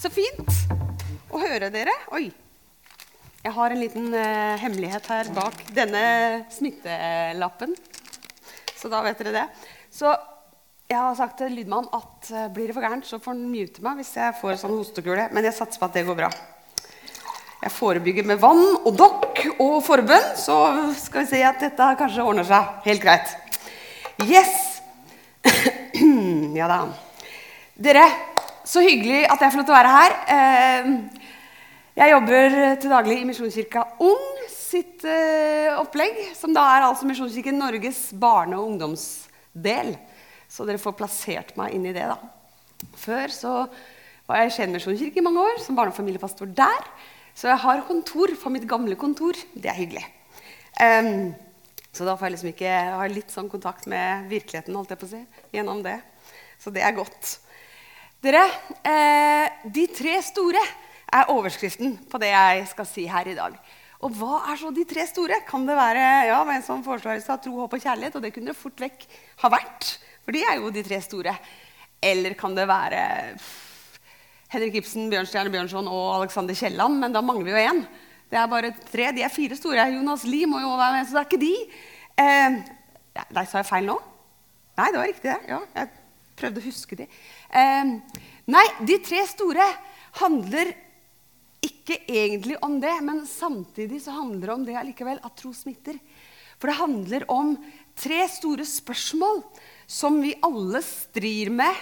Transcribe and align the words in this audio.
Så 0.00 0.08
fint 0.08 0.48
å 1.28 1.38
høre 1.42 1.68
dere. 1.68 1.92
Oi. 2.16 2.30
Jeg 3.44 3.52
har 3.52 3.72
en 3.72 3.80
liten 3.82 4.06
uh, 4.14 4.56
hemmelighet 4.56 5.08
her 5.12 5.28
bak 5.36 5.58
denne 5.76 6.04
smittelappen. 6.52 7.74
Så 8.80 8.88
da 8.88 9.02
vet 9.04 9.20
dere 9.20 9.34
det. 9.34 9.42
Så 9.92 10.08
jeg 10.88 10.96
har 10.96 11.18
sagt 11.18 11.36
til 11.42 11.52
lydmannen 11.52 11.92
at 11.92 12.30
uh, 12.32 12.46
blir 12.48 12.70
det 12.70 12.78
for 12.78 12.86
gærent, 12.86 13.04
så 13.04 13.20
får 13.20 13.36
han 13.36 13.52
mute 13.52 13.84
meg 13.84 14.00
hvis 14.00 14.14
jeg 14.16 14.38
får 14.40 14.56
sånn 14.62 14.72
hostekule. 14.78 15.28
Men 15.36 15.50
jeg 15.50 15.58
satser 15.58 15.82
på 15.82 15.90
at 15.90 16.00
det 16.00 16.06
går 16.08 16.18
bra. 16.22 16.32
Jeg 17.60 17.76
forebygger 17.76 18.30
med 18.32 18.40
vann 18.40 18.64
og 18.78 18.96
dokk 18.96 19.44
og 19.58 19.82
forbønn, 19.84 20.30
så 20.40 20.56
skal 20.96 21.26
vi 21.26 21.32
se 21.34 21.42
at 21.44 21.60
dette 21.60 21.92
kanskje 22.00 22.24
ordner 22.24 22.48
seg 22.48 22.88
helt 22.88 23.04
greit. 23.04 23.36
Yes! 24.24 24.80
ja 26.56 26.72
da. 26.72 26.82
Dere, 27.80 28.08
så 28.70 28.82
hyggelig 28.84 29.24
at 29.26 29.40
jeg 29.42 29.52
får 29.52 29.60
lov 29.60 29.66
til 29.66 29.74
å 29.74 29.78
være 29.78 29.94
her. 29.96 30.16
Eh, 30.34 30.90
jeg 31.98 32.12
jobber 32.12 32.56
til 32.80 32.92
daglig 32.92 33.16
i 33.18 33.26
Misjonskirka 33.26 33.82
Ung 34.06 34.28
sitt 34.50 35.02
eh, 35.08 35.72
opplegg, 35.74 36.20
som 36.38 36.54
da 36.54 36.62
er 36.76 36.86
altså 36.86 37.08
Misjonskirken 37.08 37.58
Norges 37.58 38.04
barne- 38.14 38.58
og 38.60 38.68
ungdomsdel. 38.70 39.96
Så 40.50 40.66
dere 40.68 40.82
får 40.82 40.96
plassert 40.98 41.52
meg 41.58 41.74
inn 41.74 41.88
i 41.90 41.94
det, 41.96 42.06
da. 42.10 42.18
Før 42.98 43.34
så 43.34 43.54
var 44.30 44.40
jeg 44.40 44.52
i 44.52 44.54
Skien 44.54 44.72
misjonskirke 44.72 45.18
i 45.18 45.26
mange 45.26 45.42
år 45.42 45.58
som 45.62 45.76
barne- 45.78 45.90
og 45.90 45.98
familiepastor 45.98 46.50
der. 46.54 46.86
Så 47.34 47.50
jeg 47.50 47.62
har 47.64 47.84
kontor 47.88 48.32
for 48.38 48.54
mitt 48.54 48.66
gamle 48.70 48.94
kontor. 48.98 49.38
Det 49.54 49.70
er 49.70 49.78
hyggelig. 49.78 50.06
Så 51.90 52.06
da 52.06 52.14
får 52.14 52.28
jeg 52.28 52.34
liksom 52.36 52.50
ikke 52.52 52.74
ha 52.94 53.06
litt 53.10 53.34
sånn 53.34 53.50
kontakt 53.50 53.88
med 53.90 54.30
virkeligheten 54.30 54.76
holdt 54.78 54.94
jeg 54.94 55.00
på 55.00 55.08
å 55.08 55.12
si, 55.12 55.22
gjennom 55.54 55.82
det. 55.84 55.98
Så 56.62 56.72
det 56.74 56.84
er 56.86 56.94
godt. 56.94 57.38
Dere, 58.20 58.42
eh, 58.84 59.46
de 59.64 59.86
tre 59.96 60.18
store 60.20 60.60
er 61.08 61.30
overskriften 61.32 61.94
på 62.04 62.18
det 62.20 62.28
jeg 62.28 62.66
skal 62.68 62.86
si 62.88 63.06
her 63.08 63.30
i 63.30 63.36
dag. 63.36 63.54
Og 64.04 64.12
hva 64.12 64.42
er 64.52 64.58
så 64.60 64.68
de 64.76 64.84
tre 64.84 65.06
store? 65.08 65.38
Kan 65.48 65.64
det 65.64 65.76
være 65.76 66.02
ja, 66.28 66.36
en 66.44 66.64
som 66.64 66.82
foreslår 66.84 67.22
seg 67.24 67.40
tro, 67.40 67.54
håp 67.62 67.78
og 67.78 67.80
kjærlighet? 67.80 68.18
Og 68.18 68.24
det 68.24 68.32
kunne 68.34 68.52
det 68.52 68.60
fort 68.60 68.76
vekk 68.80 69.06
ha 69.40 69.50
vært, 69.56 69.94
for 70.20 70.36
de 70.36 70.42
er 70.44 70.58
jo 70.60 70.68
de 70.72 70.84
tre 70.84 70.98
store. 71.00 71.32
Eller 72.10 72.36
kan 72.36 72.52
det 72.56 72.66
være 72.68 73.00
Henrik 74.52 74.76
Ibsen, 74.82 75.08
Bjørnstjerne 75.08 75.52
Bjørnson 75.54 75.88
og 75.88 76.18
Alexander 76.18 76.56
Kielland, 76.56 77.00
men 77.00 77.16
da 77.16 77.24
mangler 77.24 77.48
vi 77.48 77.56
jo 77.56 77.64
én. 77.72 77.82
Det 78.28 78.36
er 78.36 78.52
bare 78.52 78.74
tre. 78.84 79.08
De 79.16 79.24
er 79.24 79.32
fire 79.32 79.56
store. 79.56 79.88
Jonas 79.94 80.26
Lie 80.28 80.48
må 80.48 80.60
jo 80.60 80.76
være 80.76 80.98
med, 80.98 81.08
så 81.08 81.16
det 81.16 81.22
er 81.22 81.30
ikke 81.30 81.40
de. 81.40 81.54
Eh, 82.20 82.60
nei, 83.32 83.48
sa 83.48 83.62
jeg 83.62 83.70
feil 83.72 83.88
nå? 83.88 83.96
Nei, 84.76 84.92
det 84.92 85.00
var 85.00 85.08
riktig, 85.08 85.28
det. 85.32 85.40
Ja, 85.56 85.62
jeg 85.80 85.92
prøvde 86.40 86.60
å 86.60 86.68
huske 86.68 87.00
de. 87.00 87.08
Eh, 87.50 87.94
nei, 88.46 88.66
de 88.86 88.98
tre 89.02 89.24
store 89.28 89.66
handler 90.20 90.72
ikke 91.60 91.98
egentlig 92.08 92.56
om 92.64 92.78
det, 92.80 92.92
men 93.04 93.24
samtidig 93.28 94.00
så 94.04 94.14
handler 94.16 94.46
det 94.46 94.54
om 94.54 94.66
det 94.68 94.76
allikevel, 94.80 95.20
at 95.22 95.36
tro 95.38 95.52
smitter. 95.56 95.98
For 96.60 96.70
det 96.70 96.78
handler 96.78 97.26
om 97.32 97.54
tre 97.98 98.22
store 98.30 98.66
spørsmål 98.68 99.42
som 99.90 100.20
vi 100.22 100.36
alle 100.44 100.82
strir 100.84 101.50
med, 101.52 101.76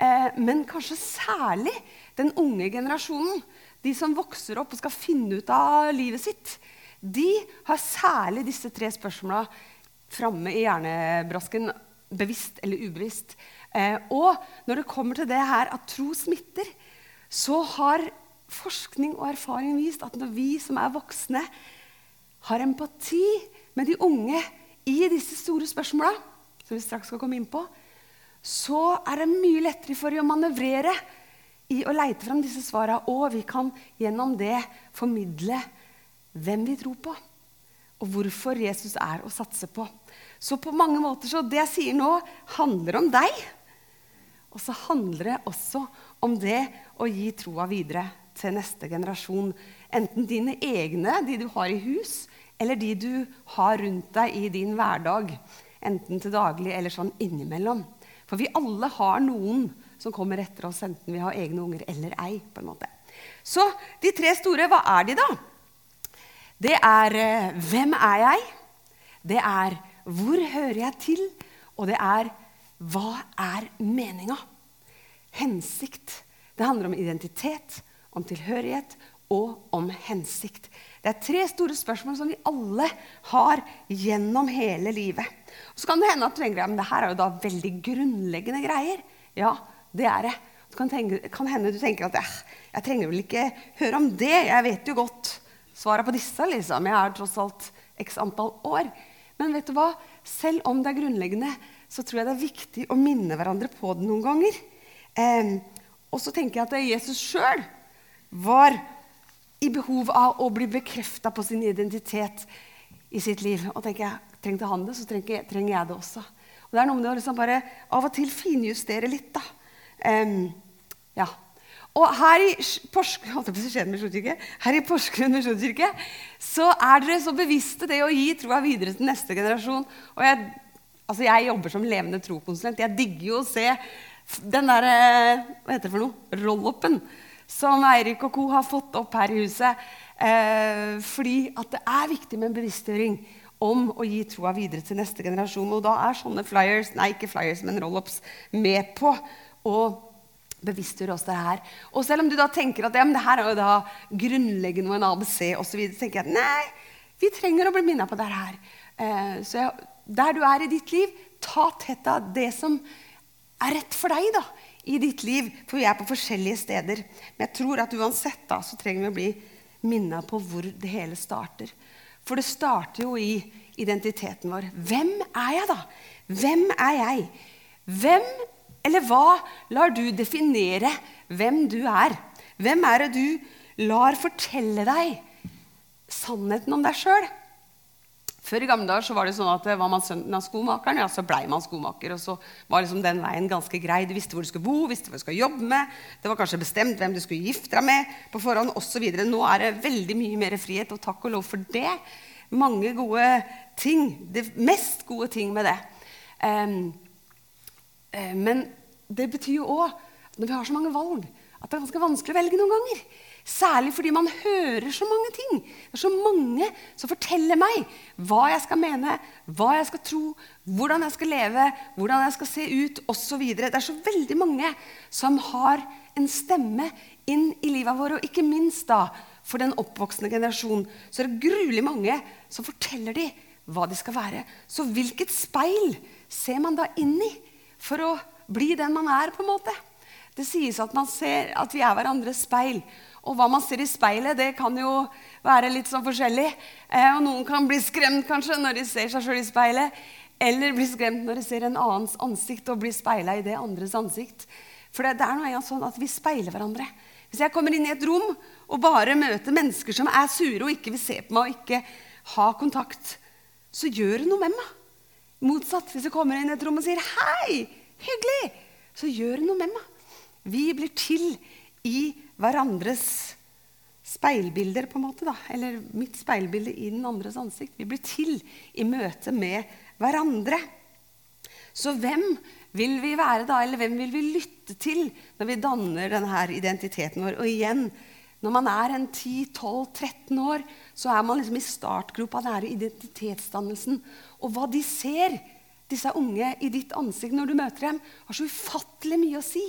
eh, 0.00 0.30
men 0.38 0.64
kanskje 0.64 0.96
særlig 0.96 1.74
den 2.16 2.32
unge 2.38 2.70
generasjonen, 2.70 3.42
de 3.82 3.94
som 3.94 4.14
vokser 4.16 4.58
opp 4.60 4.72
og 4.72 4.80
skal 4.80 4.92
finne 4.92 5.40
ut 5.40 5.50
av 5.50 5.90
livet 5.94 6.20
sitt, 6.20 6.58
de 7.00 7.40
har 7.64 7.80
særlig 7.80 8.44
disse 8.44 8.68
tre 8.70 8.90
spørsmåla 8.92 9.46
framme 10.10 10.52
i 10.52 10.66
hjernebrasken, 10.66 11.70
bevisst 12.10 12.58
eller 12.62 12.82
ubevisst. 12.82 13.36
Eh, 13.70 13.98
og 14.10 14.38
når 14.66 14.80
det 14.80 14.90
kommer 14.90 15.18
til 15.18 15.28
det 15.30 15.38
her 15.38 15.70
at 15.74 15.86
tro 15.90 16.10
smitter, 16.16 16.66
så 17.30 17.60
har 17.76 18.08
forskning 18.50 19.14
og 19.18 19.28
erfaring 19.30 19.76
vist 19.78 20.02
at 20.02 20.16
når 20.18 20.32
vi 20.34 20.48
som 20.62 20.80
er 20.80 20.90
voksne, 20.94 21.42
har 22.48 22.64
empati 22.64 23.22
med 23.76 23.90
de 23.90 23.98
unge 24.00 24.40
i 24.88 24.96
disse 25.12 25.36
store 25.38 25.68
spørsmåla, 25.68 26.12
som 26.64 26.76
vi 26.76 26.82
straks 26.82 27.10
skal 27.10 27.20
komme 27.20 27.36
inn 27.38 27.48
på, 27.50 27.62
så 28.40 28.96
er 29.04 29.20
det 29.20 29.32
mye 29.34 29.62
lettere 29.66 29.96
for 29.98 30.12
dem 30.12 30.24
å 30.24 30.30
manøvrere 30.30 30.94
i 31.70 31.82
å 31.86 31.94
leite 31.94 32.24
fram 32.26 32.40
disse 32.42 32.62
svara, 32.64 33.02
og 33.12 33.34
vi 33.34 33.44
kan 33.46 33.68
gjennom 34.00 34.32
det 34.40 34.56
formidle 34.96 35.60
hvem 36.32 36.64
vi 36.66 36.78
tror 36.80 36.96
på, 37.04 37.14
og 38.00 38.14
hvorfor 38.14 38.58
Jesus 38.58 38.96
er 38.96 39.22
å 39.22 39.30
satse 39.30 39.68
på. 39.70 39.84
Så 40.40 40.56
på 40.56 40.72
mange 40.72 40.98
måter 41.02 41.30
så 41.30 41.44
det 41.44 41.60
jeg 41.60 41.72
sier 41.74 41.98
nå, 41.98 42.14
handler 42.56 43.02
om 43.02 43.10
deg. 43.12 43.42
Og 44.50 44.62
så 44.62 44.74
handler 44.88 45.32
det 45.32 45.38
også 45.46 45.84
om 46.24 46.34
det 46.40 46.62
å 46.98 47.06
gi 47.06 47.30
troa 47.38 47.68
videre 47.70 48.06
til 48.38 48.56
neste 48.56 48.88
generasjon. 48.90 49.52
Enten 49.94 50.26
dine 50.26 50.56
egne, 50.64 51.20
de 51.26 51.38
du 51.40 51.46
har 51.54 51.70
i 51.70 51.78
hus, 51.82 52.24
eller 52.60 52.76
de 52.76 52.94
du 52.98 53.12
har 53.56 53.78
rundt 53.80 54.10
deg 54.16 54.36
i 54.36 54.48
din 54.52 54.74
hverdag. 54.78 55.32
Enten 55.80 56.20
til 56.20 56.34
daglig 56.34 56.74
eller 56.76 56.92
sånn 56.92 57.12
innimellom. 57.22 57.84
For 58.28 58.38
vi 58.38 58.50
alle 58.54 58.90
har 58.94 59.22
noen 59.24 59.68
som 60.00 60.14
kommer 60.14 60.40
etter 60.42 60.68
oss, 60.68 60.82
enten 60.86 61.14
vi 61.14 61.22
har 61.22 61.36
egne 61.36 61.62
unger 61.62 61.84
eller 61.90 62.14
ei. 62.22 62.40
på 62.40 62.62
en 62.62 62.70
måte. 62.72 62.88
Så 63.42 63.64
de 64.02 64.12
tre 64.16 64.34
store, 64.38 64.68
hva 64.70 64.82
er 64.98 65.08
de, 65.08 65.16
da? 65.18 65.28
Det 66.60 66.76
er 66.76 67.16
eh, 67.16 67.52
hvem 67.70 67.94
er 67.96 68.18
jeg? 68.26 68.44
Det 69.32 69.40
er 69.40 69.78
hvor 70.04 70.40
hører 70.52 70.78
jeg 70.84 70.98
til? 71.00 71.22
Og 71.76 71.88
det 71.88 71.96
er 71.96 72.30
hva 72.80 73.20
er 73.36 73.68
meninga? 73.84 74.36
Hensikt. 75.36 76.22
Det 76.56 76.64
handler 76.64 76.88
om 76.88 76.96
identitet, 76.96 77.82
om 78.16 78.24
tilhørighet 78.24 78.96
og 79.30 79.68
om 79.76 79.90
hensikt. 80.08 80.70
Det 81.00 81.12
er 81.12 81.20
tre 81.22 81.42
store 81.48 81.76
spørsmål 81.76 82.16
som 82.18 82.30
vi 82.32 82.38
alle 82.48 82.88
har 83.30 83.62
gjennom 83.88 84.48
hele 84.50 84.92
livet. 84.96 85.28
Så 85.76 85.86
kan 85.88 86.00
det 86.00 86.10
hende 86.10 86.26
at 86.26 86.36
du 86.36 86.42
tenker 86.42 86.64
ja, 86.64 86.70
men 86.70 86.80
det 86.80 86.88
her 86.88 87.04
er 87.04 87.12
jo 87.12 87.20
da 87.20 87.28
veldig 87.44 87.74
grunnleggende 87.84 88.62
greier. 88.64 89.04
Ja, 89.38 89.54
det 89.92 90.08
er 90.08 90.30
det. 90.30 90.34
Det 90.70 90.78
kan, 90.78 90.90
tenke, 90.90 91.20
kan 91.34 91.50
hende 91.50 91.72
du 91.74 91.78
tenker 91.82 92.08
at 92.08 92.16
jeg, 92.16 92.34
jeg 92.72 92.86
trenger 92.86 93.10
vel 93.10 93.22
ikke 93.22 93.46
høre 93.82 94.00
om 94.00 94.10
det. 94.18 94.36
Jeg 94.48 94.66
vet 94.66 94.90
jo 94.90 94.98
godt 95.02 95.36
svaret 95.76 96.06
på 96.06 96.14
disse. 96.16 96.48
liksom. 96.48 96.88
Jeg 96.88 96.96
er 96.96 97.16
tross 97.16 97.38
alt 97.42 97.70
x 98.00 98.18
antall 98.22 98.54
år. 98.66 98.90
Men 99.40 99.56
vet 99.56 99.68
du 99.68 99.76
hva? 99.76 99.92
selv 100.26 100.60
om 100.68 100.82
det 100.82 100.92
er 100.92 100.98
grunnleggende, 101.00 101.50
så 101.90 102.04
tror 102.06 102.20
jeg 102.20 102.28
det 102.28 102.34
er 102.36 102.44
viktig 102.44 102.86
å 102.90 102.98
minne 102.98 103.36
hverandre 103.38 103.70
på 103.72 103.92
det 103.98 104.06
noen 104.06 104.22
ganger. 104.24 104.56
Eh, 105.18 105.52
og 106.10 106.22
så 106.22 106.32
tenker 106.34 106.60
jeg 106.60 106.68
at 106.68 106.90
Jesus 106.94 107.20
sjøl 107.20 107.62
var 108.30 108.78
i 109.60 109.68
behov 109.74 110.10
av 110.14 110.40
å 110.40 110.48
bli 110.54 110.68
bekrefta 110.70 111.32
på 111.34 111.44
sin 111.44 111.62
identitet 111.66 112.46
i 113.10 113.20
sitt 113.22 113.42
liv. 113.44 113.66
Og 113.74 113.82
tenker 113.84 114.06
jeg, 114.06 114.26
Trengte 114.40 114.64
han 114.64 114.86
det, 114.86 114.94
så 114.96 115.04
trenger, 115.04 115.42
trenger 115.44 115.74
jeg 115.74 115.88
det 115.90 115.92
også. 115.98 116.22
Og 116.70 116.72
Det 116.72 116.80
er 116.80 116.86
noe 116.88 116.96
med 116.96 117.04
det 117.04 117.10
å 117.10 117.16
liksom 117.18 117.36
bare 117.36 117.58
av 117.92 118.06
og 118.08 118.12
til 118.16 118.30
finjustere 118.32 119.10
litt. 119.10 119.34
da. 119.34 119.42
Um, 120.00 120.46
ja. 121.18 121.26
Og 121.98 122.06
her 122.16 122.44
i, 122.46 122.54
Porsk, 122.94 123.26
her 123.26 124.78
i 124.78 124.82
Porsgrunn 124.86 125.36
så 126.40 126.70
er 126.70 127.02
dere 127.04 127.18
så 127.20 127.34
bevisste 127.36 127.88
det 127.90 128.00
å 128.04 128.08
gi 128.08 128.30
troa 128.40 128.62
videre 128.64 128.94
til 128.96 129.10
neste 129.10 129.36
generasjon. 129.36 129.84
Og 130.16 130.24
jeg, 130.24 130.46
altså 131.10 131.26
jeg 131.26 131.48
jobber 131.48 131.72
som 131.72 131.86
levende 131.86 132.22
trokonsulent. 132.22 132.80
Jeg 132.80 132.96
digger 132.98 133.26
jo 133.32 133.40
å 133.40 133.48
se 133.48 133.66
den 134.46 134.70
der, 134.70 134.86
eh, 134.86 135.42
hva 135.64 135.74
heter 135.74 135.88
det 135.88 135.92
for 135.94 136.04
noe, 136.04 136.38
roll-upen 136.38 137.00
som 137.50 137.82
Eirik 137.84 138.22
og 138.22 138.32
co. 138.32 138.48
har 138.48 138.62
fått 138.62 138.94
opp 138.94 139.14
her 139.18 139.32
i 139.34 139.42
huset. 139.42 139.76
Eh, 140.20 140.98
fordi 141.02 141.52
at 141.56 141.70
det 141.70 141.80
er 141.82 142.12
viktig 142.12 142.38
med 142.38 142.50
en 142.50 142.58
bevisstgjøring 142.60 143.16
om 143.60 143.90
å 143.92 144.06
gi 144.06 144.22
troa 144.24 144.52
videre 144.56 144.84
til 144.86 144.96
neste 145.00 145.24
generasjon. 145.24 145.72
Og 145.72 145.82
da 145.84 145.96
er 146.08 146.14
sånne 146.18 146.44
flyers, 146.46 146.94
nei 146.94 147.10
ikke 147.14 147.28
flyers, 147.28 147.64
men 147.66 147.80
roll-ups 147.82 148.20
med 148.52 148.94
på 148.96 149.12
å 149.66 149.78
bevisstgjøre 150.64 151.16
oss 151.16 151.26
det 151.26 151.36
her. 151.36 151.60
Og 151.96 152.04
selv 152.04 152.24
om 152.24 152.30
du 152.30 152.36
da 152.38 152.46
tenker 152.52 152.86
at 152.86 152.96
ja, 152.96 153.04
det 153.08 153.24
her 153.24 153.40
er 153.40 153.50
jo 153.50 153.58
da 153.58 153.72
grunnleggende 154.12 154.92
og 154.92 154.98
en 154.98 155.08
ABC 155.10 155.54
osv., 155.60 155.86
tenker 155.96 156.20
jeg 156.20 156.28
at 156.28 156.34
nei, 156.36 156.64
vi 157.20 157.32
trenger 157.32 157.68
å 157.68 157.74
bli 157.74 157.84
minnet 157.84 158.08
på 158.08 158.18
det 158.20 158.28
her. 158.28 158.58
Eh, 159.00 159.40
så 159.44 159.64
jeg, 159.64 159.88
der 160.10 160.34
du 160.36 160.42
er 160.46 160.64
i 160.64 160.70
ditt 160.70 160.92
liv, 160.94 161.14
ta 161.40 161.70
tett 161.80 162.08
av 162.10 162.32
det 162.34 162.50
som 162.56 162.76
er 163.60 163.76
rett 163.78 163.96
for 163.96 164.12
deg 164.12 164.28
da, 164.34 164.42
i 164.90 164.98
ditt 165.00 165.24
liv. 165.26 165.48
For 165.68 165.80
vi 165.80 165.86
er 165.88 165.96
på 165.98 166.08
forskjellige 166.08 166.60
steder. 166.64 167.02
Men 167.36 167.46
jeg 167.46 167.56
tror 167.60 167.84
at 167.84 167.96
uansett 167.96 168.44
da, 168.50 168.60
så 168.64 168.78
trenger 168.80 169.06
vi 169.06 169.10
å 169.10 169.18
bli 169.18 169.30
minnet 169.90 170.28
på 170.28 170.40
hvor 170.42 170.66
det 170.66 170.92
hele 170.92 171.16
starter. 171.18 171.72
For 172.26 172.36
det 172.36 172.46
starter 172.48 173.06
jo 173.06 173.16
i 173.16 173.40
identiteten 173.80 174.52
vår. 174.52 174.68
Hvem 174.76 175.12
er 175.30 175.52
jeg, 175.56 175.68
da? 175.70 175.78
Hvem 176.40 176.66
er 176.76 176.98
jeg? 176.98 177.28
Hvem 178.00 178.26
eller 178.86 179.04
hva 179.04 179.40
lar 179.74 179.92
du 179.92 180.06
definere 180.16 180.92
hvem 181.28 181.66
du 181.70 181.82
er? 181.84 182.14
Hvem 182.60 182.84
er 182.88 183.04
det 183.04 183.10
du 183.16 183.86
lar 183.88 184.16
fortelle 184.18 184.84
deg 184.88 185.18
sannheten 186.10 186.74
om 186.76 186.84
deg 186.84 186.96
sjøl? 186.96 187.28
Før 188.50 188.64
i 188.64 188.66
gamle 188.66 188.88
dager 188.88 189.04
så 189.06 189.14
var 189.14 189.28
det 189.28 189.36
sånn 189.36 189.48
at 189.52 189.66
eh, 189.70 189.78
var 189.78 189.90
man 189.92 190.02
sønnen 190.02 190.34
av 190.34 190.42
skomakeren, 190.42 190.98
ja, 190.98 191.06
så 191.06 191.22
blei 191.22 191.44
man 191.50 191.62
skomaker. 191.62 192.16
Og 192.16 192.18
så 192.18 192.34
var 192.72 192.82
liksom 192.82 193.02
den 193.04 193.20
veien 193.22 193.46
ganske 193.50 193.78
grei. 193.82 194.00
Du 194.10 194.14
visste 194.16 194.34
hvor 194.34 194.42
du 194.42 194.50
skulle 194.50 194.64
bo, 194.64 194.88
visste 194.90 195.12
hva 195.12 195.20
du 195.20 195.22
skulle 195.22 195.38
jobbe 195.38 195.68
med. 195.70 195.92
Det 196.18 196.32
var 196.32 196.38
kanskje 196.40 196.58
bestemt 196.58 196.98
hvem 196.98 197.14
du 197.14 197.20
skulle 197.22 197.46
gifte 197.46 197.70
deg 197.76 197.86
med 197.86 198.10
på 198.32 198.42
forhånd 198.42 198.74
osv. 198.80 199.06
Nå 199.28 199.44
er 199.52 199.62
det 199.62 199.70
veldig 199.86 200.18
mye 200.18 200.40
mer 200.40 200.58
frihet, 200.58 200.90
og 200.90 201.02
takk 201.04 201.28
og 201.28 201.36
lov 201.36 201.46
for 201.46 201.62
det. 201.70 201.94
Mange 202.50 202.90
gode 202.98 203.28
ting. 203.78 204.16
Det 204.34 204.48
mest 204.58 205.06
gode 205.06 205.30
ting 205.30 205.54
med 205.54 205.70
det. 205.70 205.78
Um, 206.42 206.90
men 208.34 208.64
det 209.06 209.28
betyr 209.30 209.60
jo 209.60 209.68
òg, 209.76 209.94
når 210.40 210.48
vi 210.48 210.56
har 210.56 210.66
så 210.66 210.74
mange 210.74 210.90
valg, 210.90 211.22
at 211.60 211.68
det 211.68 211.76
er 211.76 211.84
ganske 211.84 212.02
vanskelig 212.02 212.34
å 212.34 212.40
velge 212.40 212.58
noen 212.58 212.74
ganger. 212.74 213.04
Særlig 213.50 213.90
fordi 213.96 214.12
man 214.14 214.28
hører 214.30 214.92
så 214.94 215.06
mange 215.10 215.30
ting. 215.34 215.62
Det 215.64 215.98
er 215.98 216.02
så 216.04 216.10
mange 216.12 216.68
som 216.94 217.10
forteller 217.10 217.58
meg 217.58 217.80
hva 218.28 218.44
jeg 218.52 218.62
skal 218.66 218.78
mene, 218.78 219.16
hva 219.50 219.72
jeg 219.74 219.88
skal 219.88 220.02
tro, 220.06 220.22
hvordan 220.70 221.06
jeg 221.06 221.16
skal 221.16 221.32
leve, 221.34 221.64
hvordan 221.96 222.26
jeg 222.26 222.36
skal 222.36 222.50
se 222.50 222.68
ut 222.84 223.02
osv. 223.10 223.42
Det 223.58 223.72
er 223.72 223.82
så 223.84 223.96
veldig 224.06 224.38
mange 224.38 224.70
som 225.10 225.40
har 225.50 225.82
en 226.18 226.30
stemme 226.30 226.90
inn 227.30 227.50
i 227.58 227.74
livet 227.74 227.98
vårt. 227.98 228.18
Og 228.20 228.30
ikke 228.30 228.46
minst 228.46 228.86
da, 228.90 229.08
for 229.42 229.62
den 229.62 229.74
oppvoksende 229.80 230.30
generasjonen 230.30 230.86
så 231.10 231.24
er 231.24 231.30
det 231.30 231.42
gruelig 231.42 231.84
mange 231.86 232.20
som 232.52 232.66
forteller 232.66 233.16
dem 233.16 233.46
hva 233.70 233.86
de 233.90 233.98
skal 233.98 234.14
være. 234.14 234.46
Så 234.70 234.86
hvilket 234.86 235.30
speil 235.34 235.96
ser 236.30 236.62
man 236.62 236.78
da 236.78 236.90
inn 237.02 237.18
i 237.22 237.34
for 237.80 238.02
å 238.02 238.16
bli 238.50 238.74
den 238.78 238.94
man 238.94 239.10
er? 239.10 239.34
på 239.34 239.42
en 239.42 239.52
måte? 239.52 239.74
Det 240.36 240.46
sies 240.46 240.78
at 240.82 240.94
man 240.94 241.08
ser 241.10 241.50
at 241.58 241.74
vi 241.74 241.82
er 241.82 241.94
hverandres 241.96 242.44
speil. 242.46 242.80
Og 243.30 243.36
hva 243.38 243.46
man 243.46 243.62
ser 243.62 243.78
i 243.78 243.86
speilet, 243.86 244.34
det 244.34 244.56
kan 244.58 244.74
jo 244.74 245.04
være 245.46 245.70
litt 245.70 245.86
sånn 245.86 246.02
forskjellig. 246.02 246.48
Eh, 246.90 247.12
og 247.14 247.22
noen 247.22 247.44
kan 247.46 247.68
bli 247.70 247.78
skremt 247.82 248.26
kanskje 248.26 248.58
når 248.58 248.80
de 248.80 248.86
ser 248.88 249.12
seg 249.12 249.22
sjøl 249.22 249.38
i 249.38 249.46
speilet. 249.46 250.00
Eller 250.40 250.74
bli 250.74 250.86
skremt 250.88 251.22
når 251.26 251.38
de 251.38 251.44
ser 251.46 251.68
en 251.68 251.78
annens 251.78 252.16
ansikt 252.24 252.72
og 252.72 252.80
blir 252.82 252.94
speila 252.96 253.36
i 253.38 253.44
det 253.46 253.54
andres 253.54 253.94
ansikt. 253.94 254.48
For 254.90 255.06
det, 255.06 255.20
det 255.20 255.28
er 255.28 255.38
noe 255.38 255.62
sånn 255.62 255.86
at 255.86 255.98
vi 256.00 256.10
speiler 256.10 256.50
hverandre. 256.50 256.88
Hvis 257.30 257.44
jeg 257.44 257.54
kommer 257.54 257.76
inn 257.76 257.86
i 257.86 257.92
et 257.92 258.06
rom 258.08 258.32
og 258.32 258.82
bare 258.82 259.14
møter 259.14 259.54
mennesker 259.54 259.94
som 259.94 260.10
er 260.10 260.26
sure 260.32 260.64
og 260.66 260.72
ikke 260.74 260.96
vil 260.96 261.02
se 261.02 261.20
på 261.22 261.36
meg 261.36 261.44
og 261.44 261.60
ikke 261.60 261.82
ha 262.34 262.48
kontakt, 262.58 263.14
så 263.70 263.86
gjør 263.86 264.24
det 264.24 264.30
noe 264.32 264.42
med 264.42 264.56
meg. 264.56 264.72
Motsatt. 265.46 265.92
Hvis 265.94 266.08
jeg 266.08 266.12
kommer 266.12 266.40
inn 266.40 266.50
i 266.50 266.56
et 266.56 266.66
rom 266.66 266.82
og 266.82 266.84
sier 266.84 266.98
'hei, 266.98 267.62
hyggelig', 268.02 268.50
så 268.98 269.06
gjør 269.06 269.38
det 269.38 269.46
noe 269.46 269.60
med 269.60 269.70
meg. 269.70 269.86
Vi 270.50 270.72
blir 270.74 270.90
til 270.96 271.38
i 271.86 272.10
hverandres 272.40 273.04
speilbilder, 274.10 274.88
på 274.90 274.98
en 274.98 275.06
måte. 275.06 275.24
da, 275.28 275.36
Eller 275.52 275.80
mitt 275.96 276.18
speilbilde 276.18 276.72
i 276.74 276.90
den 276.90 277.06
andres 277.06 277.38
ansikt. 277.40 277.76
Vi 277.76 277.88
blir 277.88 278.02
til 278.02 278.40
i 278.74 278.84
møte 278.84 279.32
med 279.32 279.68
hverandre. 280.00 280.58
Så 281.72 281.94
hvem 281.94 282.24
vil 282.76 282.98
vi 283.02 283.16
være 283.18 283.46
da, 283.48 283.60
eller 283.62 283.78
hvem 283.80 283.96
vil 283.98 284.14
vi 284.14 284.22
lytte 284.34 284.76
til 284.80 285.08
når 285.38 285.48
vi 285.48 285.60
danner 285.62 286.10
denne 286.12 286.46
identiteten 286.56 287.24
vår? 287.24 287.38
Og 287.38 287.46
igjen, 287.46 287.86
når 288.40 288.54
man 288.56 288.68
er 288.72 288.96
en 288.96 289.06
10-12-13 289.12 290.40
år, 290.42 290.64
så 290.96 291.12
er 291.12 291.24
man 291.26 291.40
liksom 291.40 291.58
i 291.60 291.64
startgropa 291.64 292.40
av 292.40 292.46
denne 292.48 292.74
identitetsdannelsen. 292.74 294.00
Og 294.40 294.54
hva 294.54 294.66
de 294.70 294.80
ser, 294.86 295.36
disse 295.90 296.12
unge, 296.16 296.54
i 296.62 296.70
ditt 296.72 296.94
ansikt 296.96 297.34
når 297.36 297.50
du 297.50 297.56
møter 297.58 297.90
dem, 297.90 298.00
har 298.26 298.36
så 298.36 298.46
ufattelig 298.48 299.18
mye 299.20 299.40
å 299.40 299.44
si. 299.44 299.64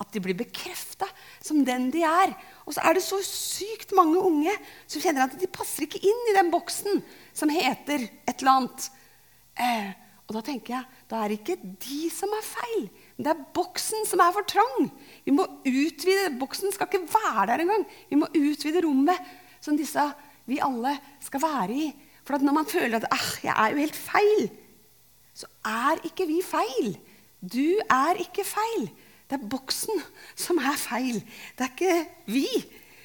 At 0.00 0.10
de 0.14 0.22
blir 0.22 0.36
bekrefta 0.38 1.06
som 1.38 1.62
den 1.66 1.90
de 1.94 2.02
er. 2.06 2.32
Og 2.66 2.74
så 2.74 2.82
er 2.82 2.96
det 2.96 3.04
så 3.06 3.20
sykt 3.26 3.94
mange 3.94 4.18
unge 4.18 4.54
som 4.86 5.02
kjenner 5.02 5.28
at 5.28 5.36
de 5.38 5.50
passer 5.50 5.86
ikke 5.86 6.02
inn 6.02 6.30
i 6.30 6.36
den 6.38 6.50
boksen 6.54 7.02
som 7.36 7.52
heter 7.52 8.08
et 8.26 8.34
eller 8.40 8.54
annet. 8.56 8.88
Eh, 9.54 9.92
og 10.24 10.38
da 10.38 10.42
tenker 10.44 10.78
jeg 10.78 11.02
da 11.10 11.20
er 11.20 11.30
det 11.30 11.40
ikke 11.42 11.72
de 11.84 12.00
som 12.12 12.32
er 12.34 12.46
feil. 12.46 12.86
Men 13.14 13.26
det 13.26 13.32
er 13.34 13.46
boksen 13.56 14.06
som 14.08 14.22
er 14.24 14.34
for 14.34 14.48
trang. 14.48 14.88
Vi 15.26 15.34
må 15.36 15.46
utvide, 15.68 16.32
Boksen 16.40 16.72
skal 16.74 16.88
ikke 16.88 17.06
være 17.12 17.48
der 17.52 17.64
engang. 17.64 17.84
Vi 18.10 18.18
må 18.18 18.30
utvide 18.32 18.82
rommet 18.86 19.34
som 19.62 19.78
disse 19.78 20.02
vi 20.48 20.60
alle 20.64 20.96
skal 21.24 21.42
være 21.44 21.76
i. 21.76 21.88
For 22.24 22.40
når 22.40 22.56
man 22.56 22.68
føler 22.68 22.98
at 22.98 23.08
ah, 23.12 23.30
jeg 23.44 23.52
er 23.52 23.72
jo 23.72 23.82
helt 23.84 23.96
feil, 23.96 24.46
så 25.36 25.48
er 25.68 26.00
ikke 26.08 26.26
vi 26.28 26.40
feil. 26.44 26.94
Du 27.44 27.76
er 27.90 28.20
ikke 28.24 28.46
feil. 28.48 28.88
Det 29.34 29.40
er 29.40 29.50
boksen 29.50 30.02
som 30.38 30.60
er 30.62 30.76
feil. 30.78 31.16
Det 31.58 31.64
er 31.66 31.72
ikke 31.72 31.94
vi. 32.30 32.46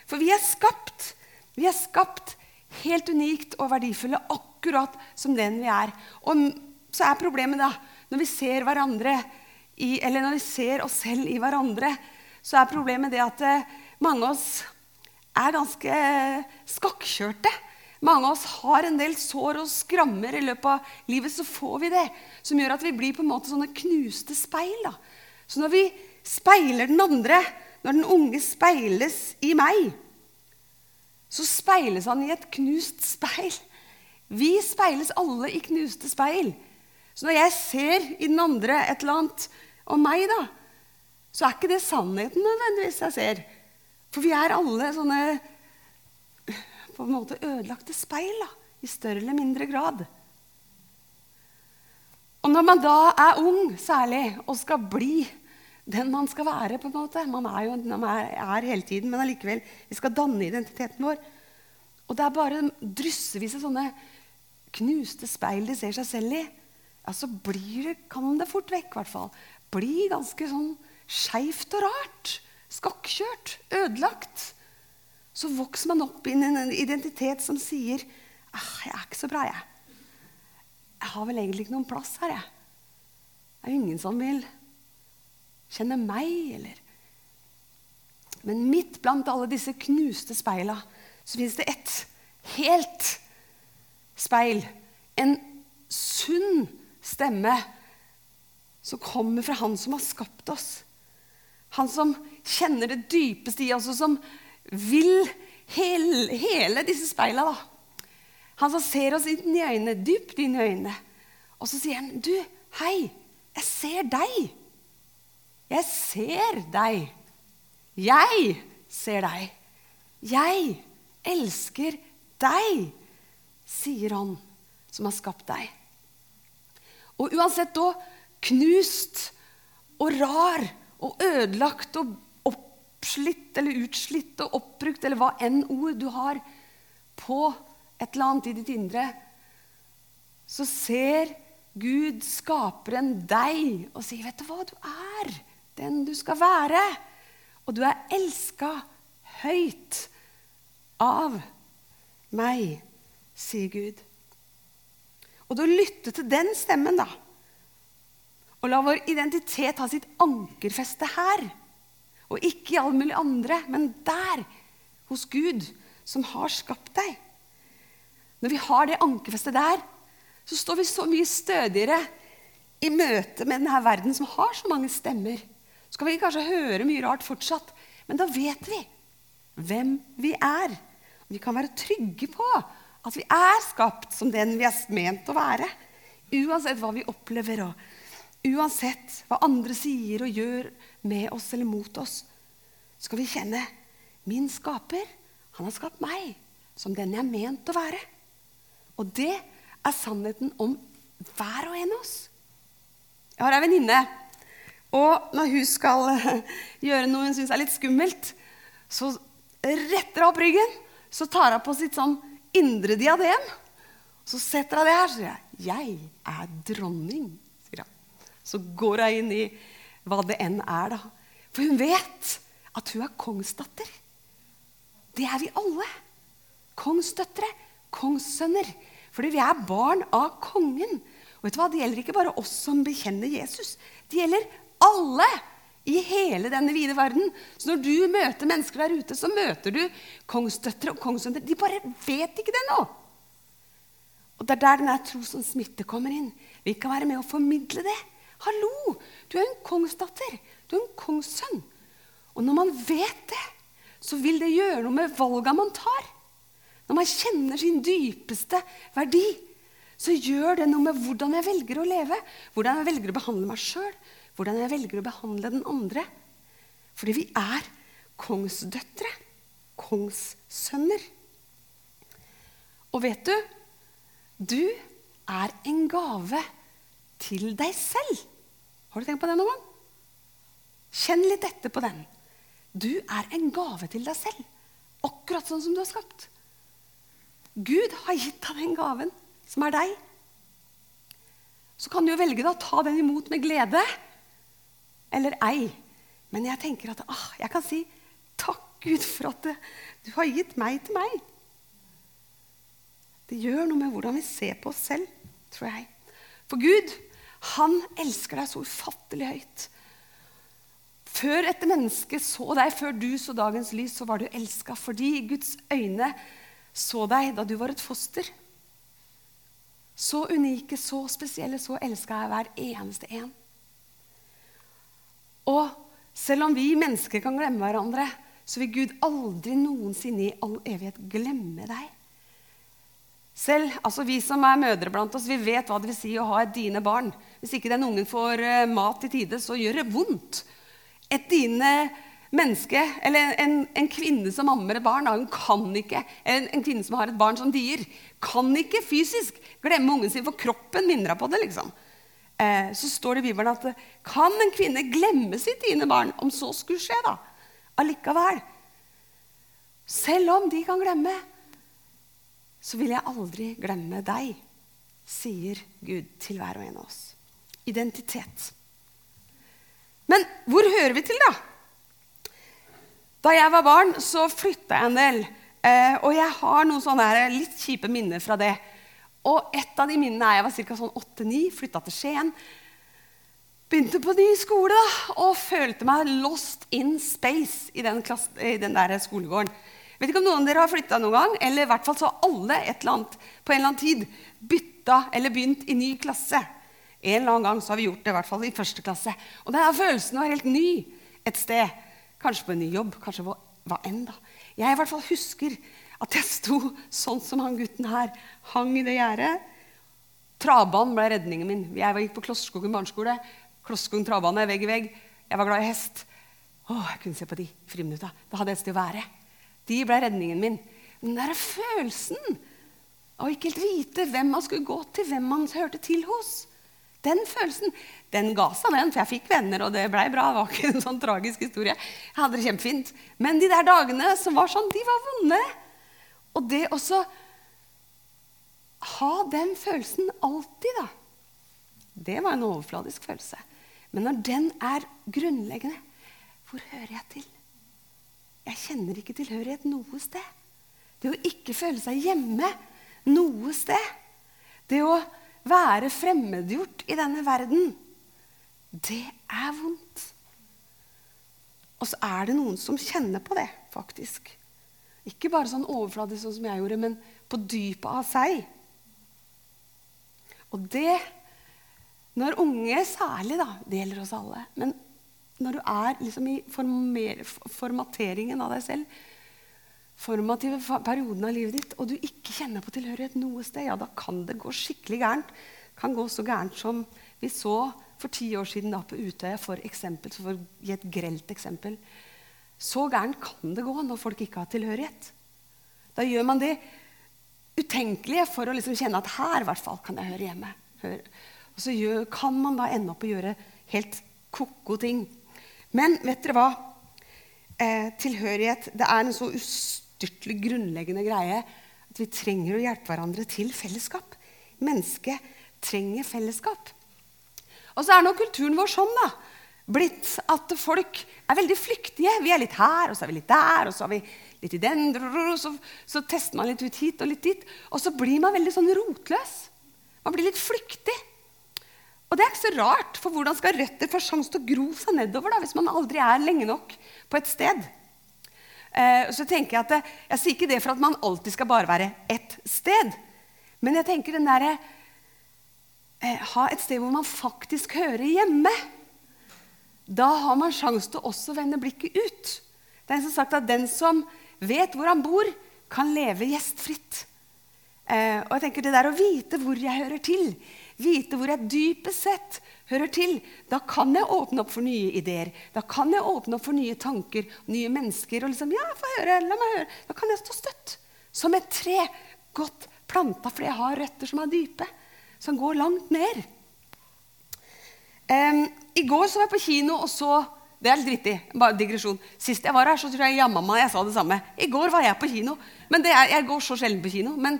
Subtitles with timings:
[0.06, 1.16] For vi er skapt.
[1.58, 2.36] Vi er skapt
[2.84, 5.90] helt unikt og verdifulle akkurat som den vi er.
[6.30, 6.52] Og
[6.94, 7.72] så er problemet da,
[8.14, 9.16] når vi ser hverandre
[9.82, 11.90] i, eller når vi ser oss selv i hverandre,
[12.46, 13.66] så er problemet det at eh,
[14.06, 14.62] mange av oss
[15.34, 15.98] er ganske
[16.76, 17.56] skakkjørte.
[18.06, 21.34] Mange av oss har en del sår og skrammer i løpet av livet.
[21.34, 22.06] Så får vi det,
[22.46, 24.78] som gjør at vi blir på en måte sånne knuste speil.
[24.86, 24.94] Da.
[25.50, 25.84] Så når vi
[26.30, 27.42] speiler den andre,
[27.82, 29.90] når den unge speiles i meg,
[31.30, 33.54] så speiles han i et knust speil.
[34.30, 36.52] Vi speiles alle i knuste speil.
[37.14, 39.46] Så når jeg ser i den andre et eller annet
[39.90, 40.44] om meg, da,
[41.34, 43.42] så er ikke det sannheten nødvendigvis jeg ser.
[44.14, 45.20] For vi er alle sånne
[46.96, 48.50] på en måte ødelagte speil da,
[48.82, 50.02] i større eller mindre grad.
[52.40, 55.28] Og når man da er ung, særlig, og skal bli
[55.90, 56.78] den man skal være.
[56.78, 57.26] på en måte.
[57.28, 61.18] Man er jo man er, er hele tiden, men allikevel, vi skal danne identiteten vår.
[62.10, 63.86] Og det er bare dryssevis av sånne
[64.74, 66.44] knuste speil de ser seg selv i.
[67.06, 69.32] Ja, så blir det, kan det fort vekk, i hvert fall.
[69.74, 70.76] Bli ganske sånn
[71.10, 72.36] skeivt og rart.
[72.70, 73.58] Skakkjørt.
[73.74, 74.52] Ødelagt.
[75.34, 78.04] Så vokser man opp i en identitet som sier
[78.54, 79.66] ah, 'Jeg er ikke så bra, jeg.
[81.00, 82.46] Jeg har vel egentlig ikke noen plass her, jeg.
[83.60, 84.44] Det er ingen som vil
[85.70, 86.86] kjenner meg, eller
[88.48, 90.78] Men midt blant alle disse knuste speila
[91.28, 91.96] så fins det ett
[92.56, 93.10] helt
[94.18, 94.64] speil.
[95.20, 95.36] En
[95.92, 96.64] sunn
[97.04, 97.54] stemme
[98.82, 100.70] som kommer fra Han som har skapt oss.
[101.78, 104.16] Han som kjenner det dypeste i oss, og som
[104.72, 105.28] vil
[105.76, 107.46] hele, hele disse speila.
[107.52, 108.08] Da.
[108.64, 110.96] Han som ser oss inn i øynene, dypt inn i øynene.
[111.60, 112.34] Og så sier han, 'Du,
[112.82, 113.12] hei,
[113.56, 114.59] jeg ser deg.'
[115.70, 117.10] 'Jeg ser deg.
[117.96, 118.56] Jeg
[118.90, 119.52] ser deg.
[120.26, 120.84] Jeg
[121.24, 121.98] elsker
[122.42, 122.90] deg',
[123.66, 124.38] sier Han
[124.90, 125.70] som har skapt deg.
[127.22, 127.92] Og uansett da
[128.50, 129.30] knust
[130.00, 130.64] og rar
[131.06, 132.16] og ødelagt og
[132.50, 136.40] oppslitt eller utslitt og oppbrukt eller hva enn ord du har
[137.20, 137.44] på
[138.00, 139.06] et eller annet i ditt indre,
[140.50, 141.30] så ser
[141.80, 145.49] Gud, skaperen, deg og sier, 'Vet du hva du er?'
[145.80, 146.84] Den du skal være.
[147.66, 148.74] Og du er elska
[149.42, 150.04] høyt
[151.02, 151.40] av
[152.36, 152.80] meg,
[153.34, 154.06] sier Gud.
[155.50, 157.08] Og du lytter lytte til den stemmen, da.
[158.60, 161.46] Og la vår identitet ha sitt ankerfeste her.
[162.30, 164.44] Og ikke i alle mulige andre, men der,
[165.10, 165.64] hos Gud,
[166.06, 167.16] som har skapt deg.
[168.42, 169.82] Når vi har det ankerfestet der,
[170.46, 172.00] så står vi så mye stødigere
[172.82, 175.42] i møte med denne verden som har så mange stemmer.
[176.00, 177.74] Så kan vi kanskje høre mye rart fortsatt,
[178.08, 178.78] men da vet vi
[179.68, 180.72] hvem vi er.
[181.28, 185.36] Vi kan være trygge på at vi er skapt som den vi er ment å
[185.36, 185.68] være.
[186.40, 190.70] Uansett hva vi opplever, og uansett hva andre sier og gjør
[191.12, 192.22] med oss eller mot oss,
[192.96, 193.66] skal vi kjenne
[194.32, 195.04] min skaper,
[195.60, 196.32] han har skapt meg
[196.80, 198.00] som den jeg er ment å være.
[199.04, 200.80] Og det er sannheten om
[201.36, 202.16] hver og en av oss.
[203.36, 204.00] Jeg har ei venninne,
[204.96, 206.08] og når hun skal
[206.88, 208.34] gjøre noe hun syns er litt skummelt,
[208.90, 209.12] så
[209.62, 210.78] retter hun opp ryggen,
[211.14, 212.18] så tar hun på sitt sånn
[212.58, 213.50] indre diadem.
[214.26, 217.38] Så setter hun det her, så sier jeg 'Jeg er dronning'.
[217.68, 217.94] sier hun.
[218.44, 219.46] Så går hun inn i
[220.06, 221.00] hva det enn er, da.
[221.52, 222.40] For hun vet
[222.78, 223.90] at hun er kongsdatter.
[225.14, 225.88] Det er vi alle.
[226.80, 227.50] Kongsdøtre,
[227.92, 228.66] kongssønner.
[229.12, 231.02] Fordi vi er barn av kongen.
[231.40, 231.70] Og vet du hva?
[231.72, 233.78] Det gjelder ikke bare oss som bekjenner Jesus.
[234.08, 234.46] Det gjelder
[234.84, 235.28] alle
[235.90, 237.32] i hele denne vide verden.
[237.58, 239.82] Så når du møter mennesker der ute, så møter du
[240.30, 241.44] kongsdøtre og kongssønner.
[241.44, 242.80] De bare vet ikke det nå.
[244.40, 246.30] Og Det er der denne tro som smitte kommer inn.
[246.64, 247.98] Vi kan være med å formidle det.
[248.46, 248.96] Hallo!
[249.28, 250.38] Du er en kongsdatter.
[250.70, 251.60] Du er en kongssønn.
[252.38, 253.46] Og når man vet det,
[254.00, 256.08] så vil det gjøre noe med valga man tar.
[256.88, 258.62] Når man kjenner sin dypeste
[258.96, 259.26] verdi,
[260.00, 262.18] så gjør det noe med hvordan jeg velger å leve.
[262.56, 263.92] Hvordan jeg velger å behandle meg sjøl.
[264.40, 266.06] Hvordan jeg velger å behandle den andre.
[266.96, 267.66] Fordi vi er
[268.20, 269.12] kongsdøtre.
[269.80, 271.04] Kongssønner.
[272.96, 273.36] Og vet du
[274.40, 274.64] Du
[275.28, 276.40] er en gave
[277.20, 278.24] til deg selv.
[278.90, 279.66] Har du tenkt på det noen gang?
[280.96, 282.00] Kjenn litt etter på den.
[282.72, 284.40] Du er en gave til deg selv.
[285.04, 286.30] Akkurat sånn som du har skapt.
[287.60, 289.12] Gud har gitt deg den gaven
[289.44, 289.98] som er deg.
[291.76, 293.84] Så kan du jo velge å ta den imot med glede
[295.12, 295.70] eller ei.
[296.34, 297.84] Men jeg tenker at ah, jeg kan si
[298.40, 299.50] takk, Gud, for at
[300.06, 301.16] du har gitt meg til meg.
[303.30, 305.10] Det gjør noe med hvordan vi ser på oss selv,
[305.54, 305.84] tror jeg.
[306.50, 306.94] For Gud,
[307.58, 309.66] han elsker deg så ufattelig høyt.
[311.10, 315.26] Før et menneske så deg, før du så dagens lys, så var du elska fordi
[315.28, 316.14] Guds øyne
[316.74, 318.28] så deg da du var et foster.
[320.00, 323.32] Så unike, så spesielle, så elska jeg hver eneste en.
[325.50, 325.70] Og
[326.16, 328.08] selv om vi mennesker kan glemme hverandre,
[328.50, 331.88] så vil Gud aldri noensinne i all evighet glemme deg.
[333.40, 336.28] Selv, altså Vi som er mødre blant oss, vi vet hva det vil si å
[336.28, 337.08] ha et dine barn.
[337.40, 340.42] Hvis ikke den ungen får uh, mat i tide, så gjør det vondt.
[341.08, 341.72] Et dine
[342.36, 346.84] menneske, eller en, en kvinne som ammer et barn, hun kan ikke, eller en kvinne
[346.86, 347.86] som har et barn som dier,
[348.22, 351.40] kan ikke fysisk glemme ungen sin, for kroppen minner på det.
[351.46, 351.72] liksom.
[352.40, 353.66] Eh, så står det i Bibelen at
[354.08, 357.18] kan en kvinne glemme sitt dine barn, om så skulle skje, da?
[357.82, 358.40] Allikevel.
[359.90, 361.16] Selv om de kan glemme,
[362.62, 364.32] så vil jeg aldri glemme deg,
[365.10, 367.00] sier Gud til hver og en av oss.
[367.68, 368.52] Identitet.
[370.10, 371.34] Men hvor hører vi til, da?
[373.26, 375.20] Da jeg var barn, så flytta jeg en del.
[375.66, 378.54] Eh, og jeg har noen sånne litt kjipe minner fra det.
[379.28, 380.80] Og et av de minnene er jeg var ca.
[380.80, 382.32] Sånn 8-9, flytta til Skien.
[383.70, 384.86] Begynte på ny skole da,
[385.22, 389.52] og følte meg lost in space i den, klasse, i den der skolegården.
[390.00, 392.10] Vet ikke om noen av dere har flytta noen gang, eller i hvert fall så
[392.26, 394.06] alle et eller annet, på en eller annen tid
[394.40, 396.40] bytta eller begynt i ny klasse.
[397.04, 399.14] En eller annen gang så har vi gjort det, i hvert fall i første klasse.
[399.46, 400.70] Og denne følelsen var helt ny
[401.28, 401.76] et sted.
[402.24, 403.36] Kanskje på en ny jobb, kanskje hva,
[403.70, 404.02] hva enn.
[404.08, 404.16] da.
[404.58, 405.60] Jeg i hvert fall husker
[406.00, 406.60] at jeg sto
[406.94, 408.14] sånn som han gutten her.
[408.54, 409.46] Hang i det gjerdet.
[410.40, 411.66] Travbanen ble redningen min.
[411.76, 413.18] Jeg gikk på Klosskogen barneskole.
[413.68, 414.92] Klosskogen travbane, vegg i vegg.
[415.30, 416.06] Jeg var glad i hest.
[416.70, 418.12] Å, jeg kunne se på de friminutta.
[418.32, 419.04] Da hadde jeg et sted å være.
[419.70, 420.56] De ble redningen min.
[421.04, 422.40] Den der følelsen
[423.20, 426.48] av ikke helt vite hvem man skulle gå til, hvem man hørte til hos.
[427.04, 427.72] Den følelsen
[428.12, 430.30] den ga seg, den, for jeg fikk venner, og det blei bra.
[430.32, 431.76] Det var ikke en sånn tragisk historie.
[431.76, 432.94] Jeg hadde det kjempefint.
[433.20, 435.40] Men de der dagene som var sånn, de var vonde.
[436.40, 437.02] Og det også
[438.96, 440.88] ha den følelsen alltid, da.
[442.00, 443.40] Det var en overfladisk følelse.
[443.92, 445.76] Men når den er grunnleggende
[446.50, 447.26] Hvor hører jeg til?
[448.48, 450.24] Jeg kjenner ikke tilhørighet noe sted.
[450.98, 452.48] Det å ikke føle seg hjemme
[453.12, 453.92] noe sted.
[454.66, 454.96] Det å
[455.46, 457.76] være fremmedgjort i denne verden,
[458.72, 460.08] det er vondt.
[461.78, 464.34] Og så er det noen som kjenner på det, faktisk.
[465.10, 466.98] Ikke bare sånn overfladisk sånn som jeg gjorde, men
[467.30, 468.44] på dypet av seg.
[470.54, 471.00] Og det
[472.20, 474.42] Når unge særlig, da Det gjelder oss alle.
[474.60, 474.74] Men
[475.40, 478.98] når du er liksom i former, formateringen av deg selv,
[480.00, 483.88] formative perioden av livet ditt, og du ikke kjenner på tilhørighet noe sted, ja, da
[483.96, 485.32] kan det gå skikkelig gærent.
[485.32, 486.84] Det kan gå så gærent som
[487.22, 490.88] vi så for ti år siden da på Utøya, for eksempel, for å gi et
[490.92, 491.76] grelt eksempel.
[492.60, 495.14] Så gærent kan det gå når folk ikke har tilhørighet.
[495.96, 496.58] Da gjør man det
[497.60, 500.52] utenkelige for å liksom kjenne at her i hvert fall kan jeg høre hjemme.
[500.84, 501.00] Hør.
[501.56, 503.34] Og så gjør, kan man da ende opp å gjøre
[503.74, 504.02] helt
[504.36, 505.06] ko-ko ting.
[505.76, 506.50] Men vet dere hva?
[507.60, 513.26] Eh, tilhørighet det er en så ustyrtelig grunnleggende greie at vi trenger å hjelpe hverandre
[513.28, 514.16] til fellesskap.
[514.64, 515.20] Mennesket
[515.64, 516.72] trenger fellesskap.
[517.76, 519.10] Og så er nå kulturen vår sånn da,
[519.70, 522.16] blitt at folk er veldig flyktige.
[522.24, 524.00] Vi er litt her, og så er vi litt der, og så er vi
[524.42, 524.90] litt i den.
[525.38, 525.54] Så,
[525.86, 527.46] så tester man litt ut hit og litt dit.
[527.70, 529.36] Og så blir man veldig sånn rotløs.
[530.06, 530.96] Man blir litt flyktig.
[532.10, 534.72] Og det er ikke så rart, for hvordan skal røtter få sjanse til å gro
[534.78, 536.74] seg nedover da, hvis man aldri er lenge nok
[537.06, 537.68] på et sted?
[538.74, 541.50] Eh, så tenker Jeg at det, jeg sier ikke det for at man alltid skal
[541.50, 542.98] bare være ett sted.
[543.62, 544.56] Men jeg tenker den derre
[546.02, 548.54] eh, Ha et sted hvor man faktisk hører hjemme.
[549.90, 552.34] Da har man sjanse til også å vende blikket ut.
[552.86, 554.04] Det er som sagt at den som
[554.38, 555.26] vet hvor han bor,
[555.70, 557.04] kan leve gjestfritt.
[557.90, 560.32] Eh, og jeg tenker Det der å vite hvor jeg hører til,
[560.82, 563.16] vite hvor jeg dypest sett hører til,
[563.50, 565.34] da kan jeg åpne opp for nye ideer.
[565.54, 568.24] Da kan jeg åpne opp for nye tanker, nye mennesker.
[568.24, 569.68] og liksom, ja, få høre, la meg høre.
[569.90, 570.76] Da kan jeg stå støtt.
[571.12, 571.80] Som et tre
[572.38, 574.68] godt planta fordi jeg har røtter som er dype,
[575.22, 576.22] som går langt ned.
[578.10, 578.46] Um,
[578.80, 580.26] I går så var jeg på kino og så
[580.60, 581.16] Det er litt vittig.
[581.40, 582.00] bare digresjon.
[582.20, 584.18] Sist jeg var her, så tror jeg jamma meg jeg sa det samme.
[584.36, 585.38] I går var jeg på kino.
[585.70, 587.16] men er, Jeg går så sjelden på kino.
[587.16, 587.40] men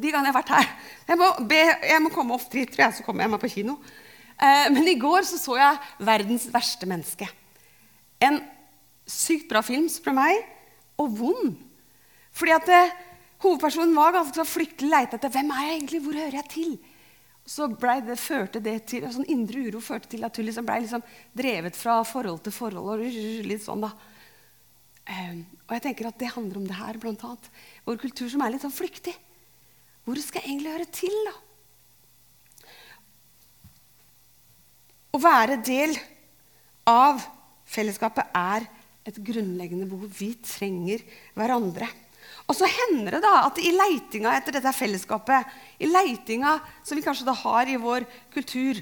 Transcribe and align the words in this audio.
de 0.00 0.10
gangene 0.10 0.28
jeg 0.28 0.34
har 0.34 0.42
vært 0.42 0.54
her. 0.54 0.68
Jeg 1.08 1.18
må, 1.20 1.26
be, 1.48 1.60
jeg 1.88 2.02
må 2.02 2.10
komme 2.12 2.34
ofte 2.34 2.58
hit, 2.58 2.72
tror 2.72 2.86
jeg, 2.86 2.94
så 2.98 3.04
kommer 3.04 3.24
jeg 3.24 3.30
meg 3.30 3.40
på 3.40 3.50
kino. 3.52 3.78
Eh, 4.40 4.68
men 4.72 4.88
i 4.88 4.96
går 4.98 5.26
så, 5.28 5.38
så 5.38 5.56
jeg 5.56 5.78
'Verdens 6.00 6.46
verste 6.52 6.86
menneske'. 6.88 7.28
En 8.20 8.40
sykt 9.06 9.48
bra 9.48 9.60
film, 9.60 9.88
spør 9.88 10.16
meg, 10.16 10.44
og 10.98 11.18
vond. 11.18 11.56
Fordi 12.32 12.52
at 12.52 12.68
eh, 12.68 12.92
Hovedpersonen 13.40 13.96
var 13.96 14.12
ganske 14.12 14.36
så 14.36 14.44
flyktelig 14.44 14.90
leita 14.90 15.16
etter 15.16 15.32
hvem 15.32 15.50
er 15.50 15.66
jeg 15.66 15.76
egentlig, 15.78 16.00
hvor 16.04 16.12
hører 16.12 16.36
jeg 16.36 16.48
til. 16.52 16.78
Så 17.46 17.66
det, 17.66 18.16
førte 18.20 18.60
det 18.62 18.76
til, 18.86 19.06
sånn 19.10 19.26
Indre 19.32 19.64
uro 19.66 19.80
førte 19.82 20.12
til 20.12 20.24
at 20.24 20.36
hun 20.36 20.46
liksom 20.46 20.66
ble 20.68 20.78
liksom 20.84 21.02
drevet 21.34 21.76
fra 21.76 22.00
forhold 22.06 22.44
til 22.44 22.54
forhold. 22.54 23.00
og 23.00 23.46
litt 23.46 23.64
sånn 23.64 23.82
da. 23.82 23.90
Og 25.10 25.74
jeg 25.74 25.82
tenker 25.82 26.06
at 26.06 26.18
Det 26.18 26.30
handler 26.30 26.60
om 26.60 26.66
det 26.66 26.78
her, 26.78 26.98
blant 26.98 27.24
annet. 27.24 27.50
Vår 27.84 27.98
kultur 27.98 28.28
som 28.30 28.42
er 28.42 28.54
litt 28.54 28.62
sånn 28.62 28.74
flyktig. 28.74 29.14
Hvor 30.04 30.18
skal 30.22 30.42
jeg 30.42 30.54
egentlig 30.54 30.74
høre 30.76 30.90
til, 30.94 31.16
da? 31.26 31.34
Å 35.10 35.18
være 35.18 35.58
del 35.66 35.96
av 36.86 37.18
fellesskapet 37.66 38.30
er 38.36 38.68
et 39.08 39.18
grunnleggende 39.26 39.88
behov. 39.90 40.12
Vi 40.14 40.36
trenger 40.44 41.02
hverandre. 41.34 41.88
Og 42.50 42.56
så 42.58 42.66
hender 42.66 43.16
det 43.16 43.22
da 43.22 43.44
at 43.46 43.60
i 43.62 43.70
leitinga 43.70 44.32
etter 44.34 44.56
dette 44.56 44.74
fellesskapet, 44.74 45.46
i 45.78 45.86
leitinga 45.86 46.56
som 46.82 46.98
vi 46.98 47.04
kanskje 47.04 47.28
da 47.28 47.36
har 47.44 47.70
i 47.70 47.78
vår 47.78 48.08
kultur, 48.34 48.80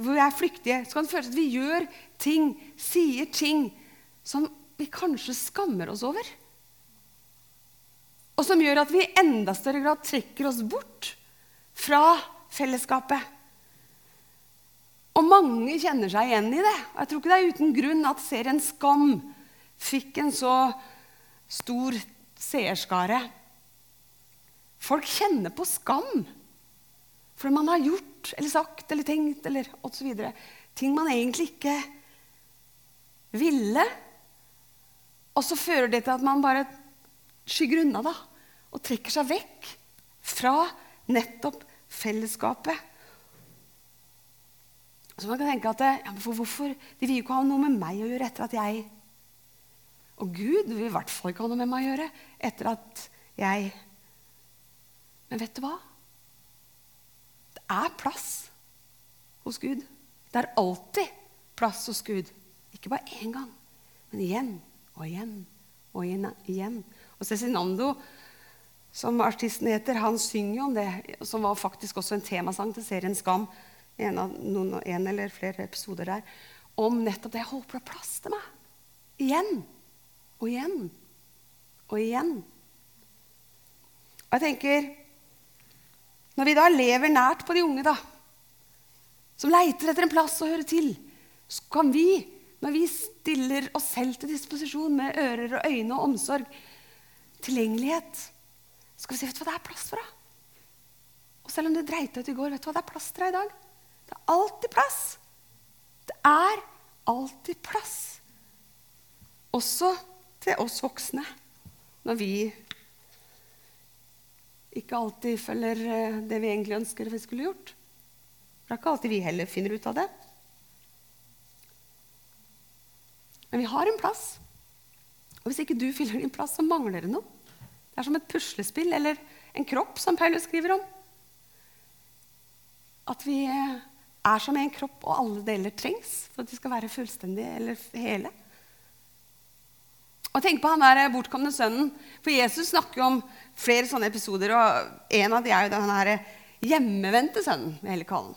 hvor 0.00 0.16
vi 0.16 0.22
er 0.24 0.32
flyktige, 0.32 0.82
så 0.88 0.96
kan 0.96 1.04
det 1.04 1.12
føles 1.12 1.28
at 1.28 1.36
vi 1.36 1.48
gjør 1.58 1.88
ting, 2.22 2.54
sier 2.80 3.28
ting 3.28 3.66
som 4.24 4.48
vi 4.80 4.88
kanskje 4.88 5.36
skammer 5.36 5.92
oss 5.92 6.06
over 6.06 6.24
og 8.40 8.46
som 8.48 8.60
gjør 8.64 8.80
at 8.80 8.92
vi 8.92 9.02
i 9.04 9.10
enda 9.20 9.52
større 9.56 9.82
grad 9.84 10.00
trekker 10.06 10.48
oss 10.48 10.62
bort 10.64 11.12
fra 11.76 12.16
fellesskapet. 12.52 13.20
Og 15.20 15.26
mange 15.28 15.76
kjenner 15.82 16.08
seg 16.08 16.30
igjen 16.30 16.48
i 16.54 16.62
det. 16.64 16.76
Og 16.94 17.02
jeg 17.02 17.10
tror 17.10 17.20
ikke 17.20 17.32
det 17.32 17.36
er 17.36 17.50
uten 17.52 17.74
grunn 17.76 18.08
at 18.08 18.22
serien 18.24 18.62
Skam 18.64 19.10
fikk 19.80 20.22
en 20.22 20.32
så 20.32 20.54
stor 21.50 21.98
seerskare. 22.40 23.20
Folk 24.80 25.08
kjenner 25.08 25.52
på 25.54 25.66
skam 25.68 26.26
fordi 27.40 27.54
man 27.56 27.70
har 27.72 27.80
gjort 27.80 28.34
eller 28.36 28.52
sagt 28.52 28.90
eller 28.92 29.06
tenkt 29.08 29.46
eller 29.48 29.68
osv. 29.86 30.08
Ting 30.76 30.92
man 30.92 31.08
egentlig 31.08 31.54
ikke 31.54 31.72
ville. 33.32 33.84
Og 35.32 35.46
så 35.46 35.56
fører 35.56 35.88
det 35.88 36.02
til 36.04 36.12
at 36.18 36.26
man 36.26 36.44
bare 36.44 36.66
skygger 37.48 37.80
unna. 37.80 38.02
da 38.04 38.12
og 38.70 38.82
trekker 38.86 39.12
seg 39.12 39.28
vekk 39.30 39.68
fra 40.20 40.54
nettopp 41.10 41.64
fellesskapet. 41.90 42.86
Så 45.20 45.28
man 45.28 45.40
kan 45.40 45.50
tenke 45.50 45.72
at 45.74 45.82
ja, 45.84 46.12
for 46.22 46.38
hvorfor? 46.38 46.72
De 46.72 47.06
vil 47.06 47.18
jo 47.18 47.24
ikke 47.24 47.36
ha 47.36 47.44
noe 47.44 47.60
med 47.66 47.76
meg 47.80 48.00
å 48.00 48.08
gjøre 48.08 48.30
etter 48.30 48.46
at 48.46 48.56
jeg 48.56 48.84
Og 50.20 50.34
Gud 50.36 50.68
vil 50.68 50.88
i 50.88 50.92
hvert 50.92 51.12
fall 51.12 51.32
ikke 51.32 51.44
ha 51.44 51.50
noe 51.50 51.60
med 51.60 51.70
meg 51.70 51.86
å 51.86 51.90
gjøre 51.92 52.08
etter 52.50 52.72
at 52.74 53.06
jeg 53.40 53.70
Men 55.30 55.40
vet 55.40 55.54
du 55.54 55.62
hva? 55.62 55.76
Det 57.54 57.62
er 57.70 57.92
plass 58.00 58.26
hos 59.46 59.60
Gud. 59.62 59.84
Det 60.30 60.40
er 60.40 60.50
alltid 60.58 61.12
plass 61.58 61.84
hos 61.86 62.02
Gud. 62.02 62.26
Ikke 62.74 62.90
bare 62.90 63.06
én 63.22 63.30
gang, 63.34 63.48
men 64.10 64.24
igjen 64.24 64.50
og 64.96 65.06
igjen 65.06 65.36
og 65.94 66.50
igjen. 66.50 66.80
Og 67.18 67.26
Cezinando 67.28 67.94
som 68.90 69.22
artisten 69.22 69.70
heter, 69.70 70.00
han 70.02 70.18
synger 70.18 70.56
jo 70.56 70.66
om 70.66 70.74
det, 70.74 70.88
som 71.22 71.46
var 71.46 71.58
faktisk 71.58 72.00
også 72.02 72.16
en 72.16 72.26
temasang 72.26 72.74
til 72.74 72.86
serien 72.86 73.14
Skam. 73.14 73.46
En, 74.00 74.18
av, 74.18 74.32
noen, 74.34 74.80
en 74.82 75.10
eller 75.10 75.30
flere 75.30 75.66
episoder 75.66 76.08
der. 76.10 76.38
Om 76.80 77.04
nettopp 77.04 77.34
det. 77.34 77.42
Jeg 77.44 77.52
håper 77.52 77.78
det 77.78 77.82
er 77.84 77.90
plass 77.92 78.16
til 78.24 78.34
meg. 78.34 78.48
Igjen 79.20 79.60
og 80.40 80.48
igjen 80.48 80.88
og 81.90 81.98
igjen. 82.00 82.32
Og 84.30 84.34
jeg 84.36 84.42
tenker 84.46 84.90
Når 86.38 86.46
vi 86.46 86.56
da 86.56 86.66
lever 86.72 87.12
nært 87.12 87.42
på 87.44 87.52
de 87.52 87.62
unge, 87.66 87.82
da, 87.84 87.92
som 89.36 89.50
leiter 89.52 89.90
etter 89.90 90.06
en 90.06 90.12
plass 90.12 90.38
å 90.40 90.48
høre 90.48 90.64
til, 90.64 90.94
så 91.50 91.66
kan 91.74 91.90
vi, 91.92 92.22
når 92.62 92.72
vi 92.72 92.84
stiller 92.88 93.66
oss 93.76 93.90
selv 93.96 94.16
til 94.16 94.30
disposisjon 94.32 94.94
med 94.96 95.18
ører 95.20 95.58
og 95.58 95.66
øyne 95.66 95.96
og 95.98 96.06
omsorg, 96.06 96.46
tilgjengelighet 97.44 98.22
så 99.00 99.04
skal 99.04 99.16
vi 99.16 99.20
si 99.20 99.28
vet 99.30 99.38
du 99.38 99.42
hva 99.42 99.50
det 99.50 99.58
er 99.58 99.66
plass 99.66 99.84
for 99.90 100.00
deg. 100.00 100.08
Og 101.40 101.52
selv 101.52 101.70
om 101.70 101.76
det 101.76 101.86
dreit 101.88 102.16
ut 102.16 102.28
i 102.28 102.36
går, 102.36 102.52
vet 102.52 102.62
du 102.62 102.68
hva 102.68 102.74
det 102.76 102.82
er 102.82 102.90
plass 102.92 103.06
til 103.10 103.24
deg 103.24 103.30
i 103.32 103.36
dag? 103.36 103.52
Det 104.06 104.16
er 104.16 104.32
alltid 104.34 104.74
plass. 104.74 104.98
Det 106.10 106.16
er 106.30 106.64
alltid 107.08 107.62
plass. 107.64 107.94
Også 109.56 109.94
til 110.40 110.60
oss 110.62 110.80
voksne 110.82 111.24
når 112.06 112.16
vi 112.16 112.32
ikke 114.80 114.96
alltid 114.96 115.40
følger 115.42 115.82
eh, 115.82 116.18
det 116.30 116.38
vi 116.42 116.50
egentlig 116.52 116.78
ønsker 116.78 117.10
vi 117.10 117.20
skulle 117.20 117.48
gjort. 117.48 117.72
det 118.66 118.74
er 118.74 118.78
ikke 118.78 118.92
alltid 118.94 119.12
vi 119.12 119.24
heller 119.24 119.50
finner 119.50 119.74
ut 119.74 119.88
av 119.90 119.96
det. 119.98 120.06
Men 123.50 123.64
vi 123.64 123.70
har 123.72 123.90
en 123.90 123.98
plass. 123.98 124.38
Og 125.40 125.50
hvis 125.50 125.62
ikke 125.64 125.78
du 125.78 125.88
fyller 125.96 126.22
din 126.22 126.32
plass, 126.32 126.54
så 126.56 126.62
mangler 126.62 127.02
det 127.02 127.10
noe. 127.10 127.26
Det 127.90 127.98
er 127.98 128.06
som 128.06 128.16
et 128.16 128.28
puslespill 128.30 128.94
eller 128.94 129.18
en 129.58 129.66
kropp, 129.66 129.98
som 129.98 130.18
Paulus 130.18 130.46
skriver 130.46 130.76
om. 130.76 130.84
At 133.10 133.24
vi 133.26 133.40
er 133.48 134.44
som 134.44 134.56
en 134.60 134.70
kropp, 134.70 135.02
og 135.02 135.16
alle 135.16 135.42
deler 135.48 135.74
trengs 135.74 136.30
for 136.30 136.44
at 136.44 136.52
de 136.52 136.58
skal 136.60 136.76
være 136.76 136.92
fullstendige 136.92 137.56
eller 137.58 137.82
hele. 137.98 138.30
Og 140.30 140.42
tenk 140.44 140.60
på 140.62 140.70
han 140.70 140.82
der 140.82 141.10
bortkomne 141.10 141.50
sønnen. 141.54 141.90
For 142.22 142.30
Jesus 142.30 142.70
snakker 142.70 143.02
jo 143.02 143.08
om 143.08 143.18
flere 143.58 143.88
sånne 143.90 144.10
episoder. 144.10 144.54
Og 144.54 145.16
en 145.18 145.34
av 145.34 145.42
de 145.44 145.52
er 145.54 145.66
jo 145.66 145.74
den 145.74 145.90
her 145.90 146.12
hjemmevendte 146.70 147.42
sønnen. 147.42 147.78
vil 147.82 147.98
jeg 147.98 148.08
kalle 148.10 148.36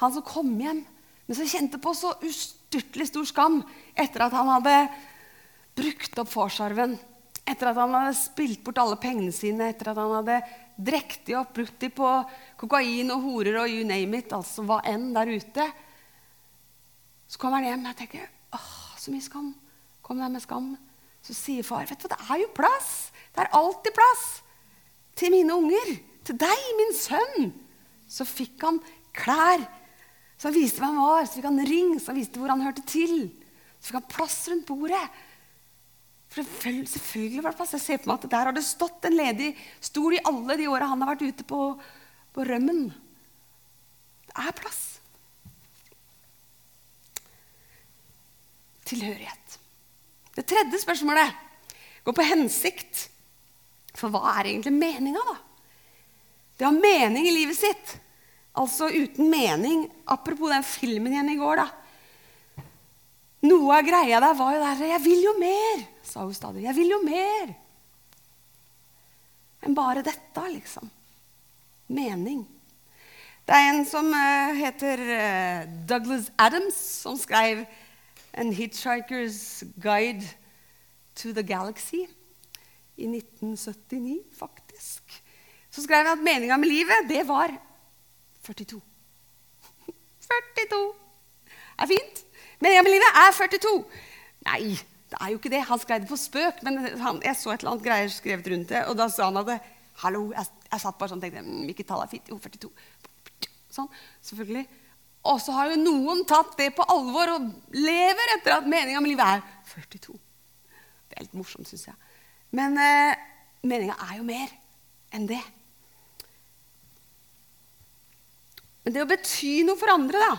Han 0.00 0.14
som 0.14 0.24
kom 0.26 0.54
hjem, 0.58 0.82
men 1.26 1.36
som 1.36 1.46
kjente 1.46 1.78
på 1.78 1.92
så 1.94 2.14
ustyrtelig 2.24 3.10
stor 3.10 3.28
skam 3.28 3.60
etter 3.94 4.24
at 4.24 4.34
han 4.34 4.48
hadde 4.50 4.76
brukt 5.78 6.18
opp 6.18 6.30
farsarven. 6.32 6.96
Etter 7.44 7.70
at 7.70 7.78
han 7.78 7.94
hadde 7.94 8.16
spilt 8.16 8.64
bort 8.64 8.80
alle 8.80 8.98
pengene 9.02 9.34
sine, 9.34 9.68
etter 9.70 9.92
at 9.92 10.00
han 10.00 10.16
hadde 10.16 10.40
drekt 10.82 11.26
de 11.28 11.36
opp, 11.38 11.52
brukt 11.54 11.78
de 11.82 11.90
på 11.92 12.10
kokain 12.58 13.12
og 13.12 13.26
horer 13.26 13.60
og 13.60 13.70
you 13.70 13.84
name 13.86 14.22
it, 14.22 14.32
altså 14.32 14.64
hva 14.66 14.80
enn 14.88 15.10
der 15.14 15.30
ute. 15.36 15.66
Så 17.28 17.38
kommer 17.38 17.60
han 17.60 17.68
hjem 17.68 17.84
og 17.84 17.92
jeg 17.92 18.00
tenker 18.02 18.30
åh, 18.56 18.72
så 18.98 19.12
mye 19.12 19.26
skam 19.28 19.52
kom 20.02 20.20
deg 20.20 20.32
med 20.34 20.44
skam. 20.44 20.72
Så 21.22 21.34
sier 21.38 21.66
far, 21.66 21.86
vet 21.86 22.02
du 22.02 22.08
hva, 22.08 22.16
det 22.16 22.30
er 22.34 22.40
jo 22.42 22.54
plass. 22.56 23.12
Det 23.32 23.44
er 23.44 23.54
alltid 23.56 23.94
plass 23.96 24.24
til 25.18 25.34
mine 25.34 25.54
unger. 25.54 25.92
Til 26.26 26.38
deg, 26.38 26.64
min 26.78 26.96
sønn. 26.96 27.52
Så 28.10 28.26
fikk 28.28 28.62
han 28.66 28.80
klær. 29.16 29.62
Han 30.42 30.56
viste 30.56 30.82
hvem 30.82 30.98
han 30.98 31.06
var. 31.06 31.26
Så 31.26 31.38
fikk 31.38 31.48
han 31.48 31.62
ring, 31.68 31.94
han 31.98 32.18
viste 32.18 32.42
hvor 32.42 32.52
han 32.52 32.64
hørte 32.64 32.84
til. 32.90 33.28
Så 33.78 33.90
fikk 33.90 34.00
han 34.00 34.10
plass 34.10 34.40
rundt 34.50 34.66
bordet. 34.68 35.04
For 36.32 36.48
selvfølgelig 36.48 37.44
var 37.44 37.52
det 37.52 37.60
plass. 37.60 37.74
Jeg 37.76 37.84
ser 37.84 38.02
på 38.02 38.10
meg 38.10 38.18
at 38.18 38.30
Der 38.34 38.48
har 38.48 38.56
det 38.56 38.64
stått 38.66 39.04
en 39.06 39.18
ledig 39.18 39.52
stol 39.84 40.16
i 40.16 40.24
alle 40.28 40.56
de 40.58 40.68
åra 40.72 40.90
han 40.90 41.04
har 41.04 41.12
vært 41.14 41.26
ute 41.28 41.46
på, 41.46 41.60
på 42.32 42.46
rømmen. 42.48 42.86
Det 44.26 44.36
er 44.40 44.56
plass. 44.56 44.80
Tilhørighet. 48.88 49.61
Det 50.36 50.44
tredje 50.48 50.80
spørsmålet 50.80 51.32
går 52.04 52.16
på 52.16 52.26
hensikt. 52.26 53.08
For 53.96 54.12
hva 54.12 54.38
er 54.38 54.52
egentlig 54.52 54.72
meninga, 54.74 55.22
da? 55.28 55.36
Det 56.56 56.66
å 56.66 56.70
ha 56.70 56.78
mening 56.78 57.26
i 57.28 57.34
livet 57.34 57.58
sitt. 57.58 57.96
Altså 58.56 58.88
uten 58.92 59.28
mening. 59.32 59.86
Apropos 60.08 60.52
den 60.52 60.64
filmen 60.66 61.12
igjen 61.14 61.32
i 61.34 61.38
går, 61.40 61.62
da. 61.62 61.68
Noe 63.42 63.74
av 63.80 63.86
greia 63.86 64.20
der 64.22 64.38
var 64.38 64.54
jo 64.54 64.60
der 64.62 64.86
'Jeg 64.86 65.02
vil 65.02 65.22
jo 65.24 65.32
mer', 65.38 65.86
sa 66.02 66.20
hun 66.20 66.34
stadig. 66.34 66.62
'Jeg 66.62 66.76
vil 66.76 66.90
jo 66.90 67.02
mer'. 67.02 67.54
Enn 69.62 69.74
bare 69.74 70.02
dette, 70.02 70.42
liksom. 70.48 70.90
Mening. 71.88 72.46
Det 73.46 73.54
er 73.54 73.72
en 73.72 73.84
som 73.84 74.06
uh, 74.06 74.54
heter 74.54 74.98
uh, 74.98 75.86
Douglas 75.86 76.30
Adams, 76.38 76.74
som 76.74 77.18
skrev 77.18 77.66
en 78.38 78.52
Hitchhiker's 78.52 79.64
Guide 79.80 80.24
to 81.14 81.32
the 81.32 81.42
Galaxy 81.42 82.06
i 82.96 83.06
1979, 83.06 84.22
faktisk. 84.38 85.22
Så 85.70 85.82
skrev 85.82 86.04
jeg 86.04 86.12
at 86.12 86.24
meninga 86.24 86.56
med 86.56 86.68
livet, 86.68 87.08
det 87.08 87.28
var 87.28 87.52
42. 88.44 88.80
42! 90.20 90.94
Det 91.46 91.84
er 91.84 91.86
fint. 91.86 92.24
Meninga 92.60 92.82
med 92.82 92.92
livet 92.94 93.20
er 93.24 93.36
42. 93.36 93.84
Nei, 94.46 94.74
det 95.10 95.20
er 95.20 95.32
jo 95.32 95.40
ikke 95.40 95.52
det. 95.52 95.62
Han 95.68 95.78
skrev 95.78 96.00
det 96.00 96.08
på 96.08 96.16
spøk, 96.16 96.62
men 96.62 96.78
han, 97.00 97.20
jeg 97.24 97.36
så 97.36 97.52
et 97.52 97.62
eller 97.62 97.74
annet 97.74 97.86
greier 97.86 98.12
skrevet 98.12 98.52
rundt 98.52 98.68
det, 98.72 98.84
og 98.88 98.96
da 98.98 99.08
sa 99.12 99.30
han 99.30 99.40
at 99.42 99.48
det, 99.54 99.60
Hallo, 100.02 100.30
jeg, 100.32 100.48
jeg 100.72 100.80
satt 100.80 100.96
bare 100.98 101.12
sånn 101.12 101.20
og 101.20 101.24
tenkte 101.26 101.42
Hvilket 101.68 101.86
tall 101.86 102.00
er 102.00 102.08
fint? 102.08 102.30
Jo, 102.32 102.38
42. 102.40 102.70
Sånn, 103.72 103.90
selvfølgelig. 104.24 104.64
Og 105.30 105.38
så 105.38 105.54
har 105.54 105.70
jo 105.70 105.78
noen 105.78 106.24
tatt 106.26 106.56
det 106.58 106.72
på 106.74 106.86
alvor 106.90 107.36
og 107.36 107.50
lever 107.76 108.36
etter 108.36 108.56
at 108.56 108.68
meninga 108.68 109.02
med 109.02 109.12
livet 109.12 109.36
er 109.36 109.42
42. 109.70 110.16
Det 111.08 111.18
er 111.18 111.26
litt 111.26 111.36
morsomt, 111.38 111.68
syns 111.68 111.86
jeg. 111.90 112.14
Men 112.58 112.74
eh, 112.80 113.14
meninga 113.62 113.94
er 114.08 114.16
jo 114.18 114.26
mer 114.26 114.50
enn 115.14 115.28
det. 115.30 115.42
Men 118.82 118.96
det 118.96 119.04
å 119.04 119.10
bety 119.12 119.60
noe 119.66 119.78
for 119.78 119.94
andre, 119.94 120.18
da, 120.18 120.32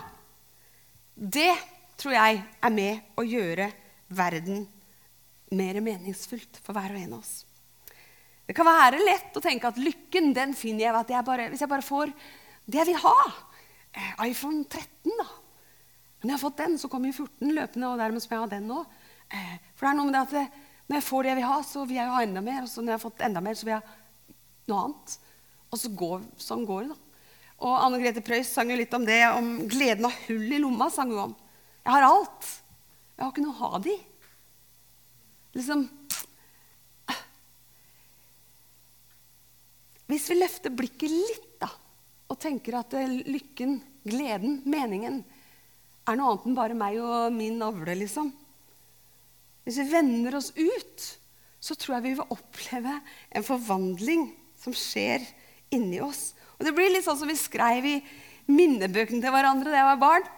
det 1.14 1.54
tror 1.96 2.16
jeg 2.18 2.42
er 2.44 2.74
med 2.74 3.16
å 3.16 3.24
gjøre 3.24 3.70
verden 4.14 4.66
mer 5.54 5.80
meningsfullt 5.80 6.60
for 6.60 6.76
hver 6.76 6.92
og 6.92 7.00
en 7.00 7.16
av 7.16 7.22
oss. 7.22 7.34
Det 8.44 8.52
kan 8.56 8.68
være 8.68 9.00
lett 9.00 9.36
å 9.38 9.42
tenke 9.42 9.70
at 9.70 9.80
lykken 9.80 10.34
den 10.36 10.52
finner 10.58 10.88
jeg 10.88 10.98
at 10.98 11.12
jeg 11.14 11.26
bare, 11.26 11.48
hvis 11.52 11.62
jeg 11.64 11.70
bare 11.70 11.86
får 11.86 12.12
det 12.68 12.80
jeg 12.82 12.90
vil 12.90 13.00
ha 13.00 13.16
iPhone 14.24 14.64
13, 14.64 15.12
da. 15.18 15.26
Når 16.24 16.30
jeg 16.30 16.34
har 16.34 16.42
fått 16.42 16.60
den, 16.62 16.78
så 16.80 16.88
kommer 16.90 17.10
jo 17.10 17.26
14 17.26 17.52
løpende, 17.54 17.90
og 17.90 18.00
dermed 18.00 18.24
skal 18.24 18.38
jeg 18.38 18.44
ha 18.46 18.52
den 18.54 18.70
nå. 18.70 18.80
Eh, 19.28 19.56
for 19.76 19.86
det 19.86 19.90
er 19.90 19.98
noe 19.98 20.08
med 20.08 20.16
det 20.16 20.22
at 20.24 20.36
eh, 20.40 20.62
når 20.88 20.98
jeg 20.98 21.06
får 21.06 21.22
det 21.24 21.30
jeg 21.30 21.38
vil 21.40 21.48
ha, 21.50 21.58
så 21.68 21.84
vil 21.84 21.98
jeg 21.98 22.12
ha 22.12 22.22
enda 22.24 22.42
mer. 22.44 22.64
Og 22.64 22.70
så 22.72 22.82
når 22.82 22.94
jeg 22.94 22.98
har 22.98 23.04
fått 23.04 23.24
enda 23.26 23.42
mer, 23.44 23.58
så 23.58 23.68
vil 23.68 23.74
jeg 23.74 23.84
ha 23.84 24.36
noe 24.72 24.82
annet. 24.86 25.16
Og 25.70 25.80
så 25.80 25.90
går, 26.02 26.24
sånn 26.40 26.64
går 26.68 26.86
det, 26.86 26.94
da. 26.94 27.00
Og 27.64 27.76
Anne 27.78 28.00
Grete 28.02 28.22
Preus 28.24 28.50
sang 28.50 28.72
jo 28.72 28.76
litt 28.76 28.94
om 28.96 29.04
det, 29.06 29.20
om 29.32 29.50
gleden 29.70 30.08
av 30.08 30.16
hull 30.26 30.48
i 30.52 30.60
lomma. 30.60 30.90
sang 30.92 31.12
hun 31.12 31.22
om. 31.28 31.36
Jeg 31.84 31.94
har 31.94 32.08
alt. 32.08 32.48
Jeg 33.14 33.24
har 33.24 33.30
ikke 33.32 33.44
noe 33.44 33.54
å 33.54 33.70
ha 33.70 33.82
det 33.84 33.94
i. 33.94 34.00
Liksom 35.54 35.84
Hvis 40.04 40.26
vi 40.28 40.34
løfter 40.36 40.74
blikket 40.74 41.08
litt 41.08 41.53
og 42.34 42.40
tenker 42.42 42.80
at 42.80 42.94
eh, 42.98 43.20
lykken, 43.30 43.78
gleden, 44.04 44.60
meningen 44.66 45.22
er 46.04 46.18
noe 46.18 46.34
annet 46.34 46.48
enn 46.48 46.56
bare 46.58 46.76
meg 46.78 46.98
og 47.00 47.32
min 47.32 47.60
navle, 47.62 47.94
liksom. 47.96 48.32
Hvis 49.64 49.78
vi 49.80 49.86
vender 49.94 50.36
oss 50.36 50.50
ut, 50.58 51.04
så 51.64 51.76
tror 51.78 51.96
jeg 51.96 52.04
vi 52.04 52.14
vil 52.18 52.34
oppleve 52.34 52.98
en 53.32 53.46
forvandling 53.46 54.26
som 54.60 54.74
skjer 54.76 55.24
inni 55.72 56.02
oss. 56.04 56.34
Og 56.58 56.66
Det 56.66 56.74
blir 56.76 56.92
litt 56.92 57.06
sånn 57.06 57.18
som 57.22 57.30
vi 57.30 57.38
skrev 57.40 57.86
i 57.88 57.98
minnebøkene 58.50 59.24
til 59.24 59.32
hverandre 59.32 59.72
da 59.72 59.80
jeg 59.80 59.90
var 59.94 60.02
barn. 60.02 60.28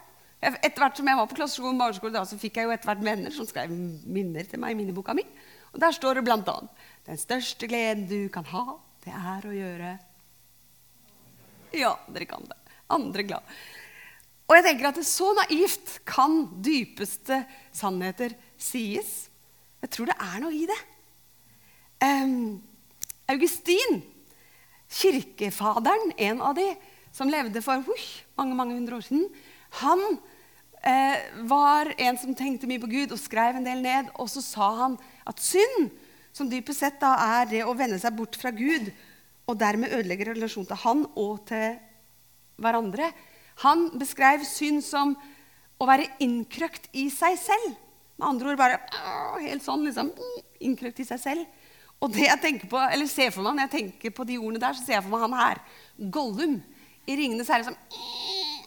Etter 0.47 0.79
hvert 0.79 1.01
som 1.01 1.09
jeg 1.11 1.19
var 1.19 1.27
på 1.27 1.39
klasseskolen, 1.41 1.81
barneskole, 1.81 2.15
da, 2.15 2.23
så 2.29 2.39
fikk 2.39 2.61
jeg 2.61 2.69
jo 2.69 2.75
etter 2.77 2.93
hvert 2.93 3.03
venner 3.03 3.35
som 3.35 3.49
skrev 3.49 3.73
minner 3.73 4.47
til 4.47 4.63
meg 4.63 4.77
i 4.77 4.79
minneboka 4.79 5.17
mi. 5.17 5.25
Og 5.73 5.81
Der 5.83 5.97
står 5.97 6.21
det 6.21 6.27
bl.a.: 6.29 6.57
Den 7.09 7.19
største 7.19 7.67
gleden 7.67 8.07
du 8.07 8.29
kan 8.33 8.47
ha, 8.53 8.77
det 9.03 9.17
er 9.17 9.49
å 9.49 9.57
gjøre 9.57 9.97
ja, 11.81 11.95
dere 12.13 12.29
kan 12.29 12.45
det. 12.49 12.59
Andre 12.93 13.25
glad. 13.27 13.57
Og 14.47 14.55
jeg 14.55 14.67
tenker 14.69 14.91
at 14.91 14.99
det 15.01 15.07
så 15.09 15.33
naivt 15.35 15.97
kan 16.07 16.45
dypeste 16.63 17.41
sannheter 17.75 18.37
sies. 18.59 19.27
Jeg 19.83 19.93
tror 19.93 20.11
det 20.11 20.19
er 20.23 20.43
noe 20.43 20.55
i 20.55 20.67
det. 20.71 20.79
Um, 22.05 22.63
Augustin, 23.33 24.05
kirkefaderen, 24.93 26.15
en 26.17 26.45
av 26.45 26.55
de 26.59 26.69
som 27.17 27.31
levde 27.33 27.63
for 27.65 27.83
uh, 27.83 28.07
mange 28.39 28.55
mange 28.59 28.77
hundre 28.77 29.01
år 29.01 29.07
siden, 29.09 29.27
han 29.83 30.03
eh, 30.87 31.19
var 31.51 31.91
en 31.99 32.19
som 32.21 32.35
tenkte 32.37 32.69
mye 32.71 32.81
på 32.81 32.91
Gud 32.91 33.13
og 33.13 33.21
skrev 33.21 33.59
en 33.59 33.67
del 33.67 33.83
ned. 33.83 34.13
Og 34.21 34.31
så 34.31 34.43
sa 34.45 34.71
han 34.85 34.97
at 35.27 35.43
synd, 35.43 35.91
som 36.37 36.49
dypest 36.51 36.85
sett 36.85 37.01
da 37.01 37.15
er 37.41 37.51
det 37.51 37.65
å 37.65 37.75
vende 37.77 37.99
seg 38.01 38.15
bort 38.17 38.37
fra 38.39 38.53
Gud 38.55 38.93
og 39.47 39.59
dermed 39.61 39.95
ødelegger 39.95 40.33
relasjonen 40.35 40.69
til 40.71 40.83
han 40.83 41.03
og 41.15 41.41
til 41.49 41.77
hverandre. 42.61 43.11
Han 43.63 43.89
beskrev 43.99 44.45
synd 44.47 44.83
som 44.85 45.15
å 45.77 45.89
være 45.89 46.09
innkrøkt 46.25 46.91
i 46.97 47.07
seg 47.13 47.39
selv. 47.41 47.77
Med 48.17 48.29
andre 48.31 48.53
ord 48.53 48.61
bare 48.61 48.81
helt 49.45 49.65
sånn 49.65 49.85
liksom, 49.87 50.11
innkrøkt 50.65 51.03
i 51.05 51.09
seg 51.09 51.21
selv. 51.23 51.65
Og 52.03 52.13
det 52.13 52.27
jeg 52.27 52.43
tenker 52.43 52.69
på, 52.69 52.81
eller 52.81 53.09
ser 53.09 53.33
for 53.33 53.45
meg 53.45 53.57
når 53.57 53.67
jeg 53.67 53.75
tenker 53.77 54.13
på 54.17 54.27
de 54.29 54.39
ordene 54.41 54.61
der, 54.61 54.77
så 54.77 54.85
ser 54.85 54.99
jeg 54.99 55.05
for 55.07 55.15
meg 55.15 55.25
han 55.25 55.39
her. 55.39 55.63
Gollum 56.13 56.57
i 57.07 57.17
'Ringenes 57.17 57.49
herre' 57.49 57.65
som 57.65 57.77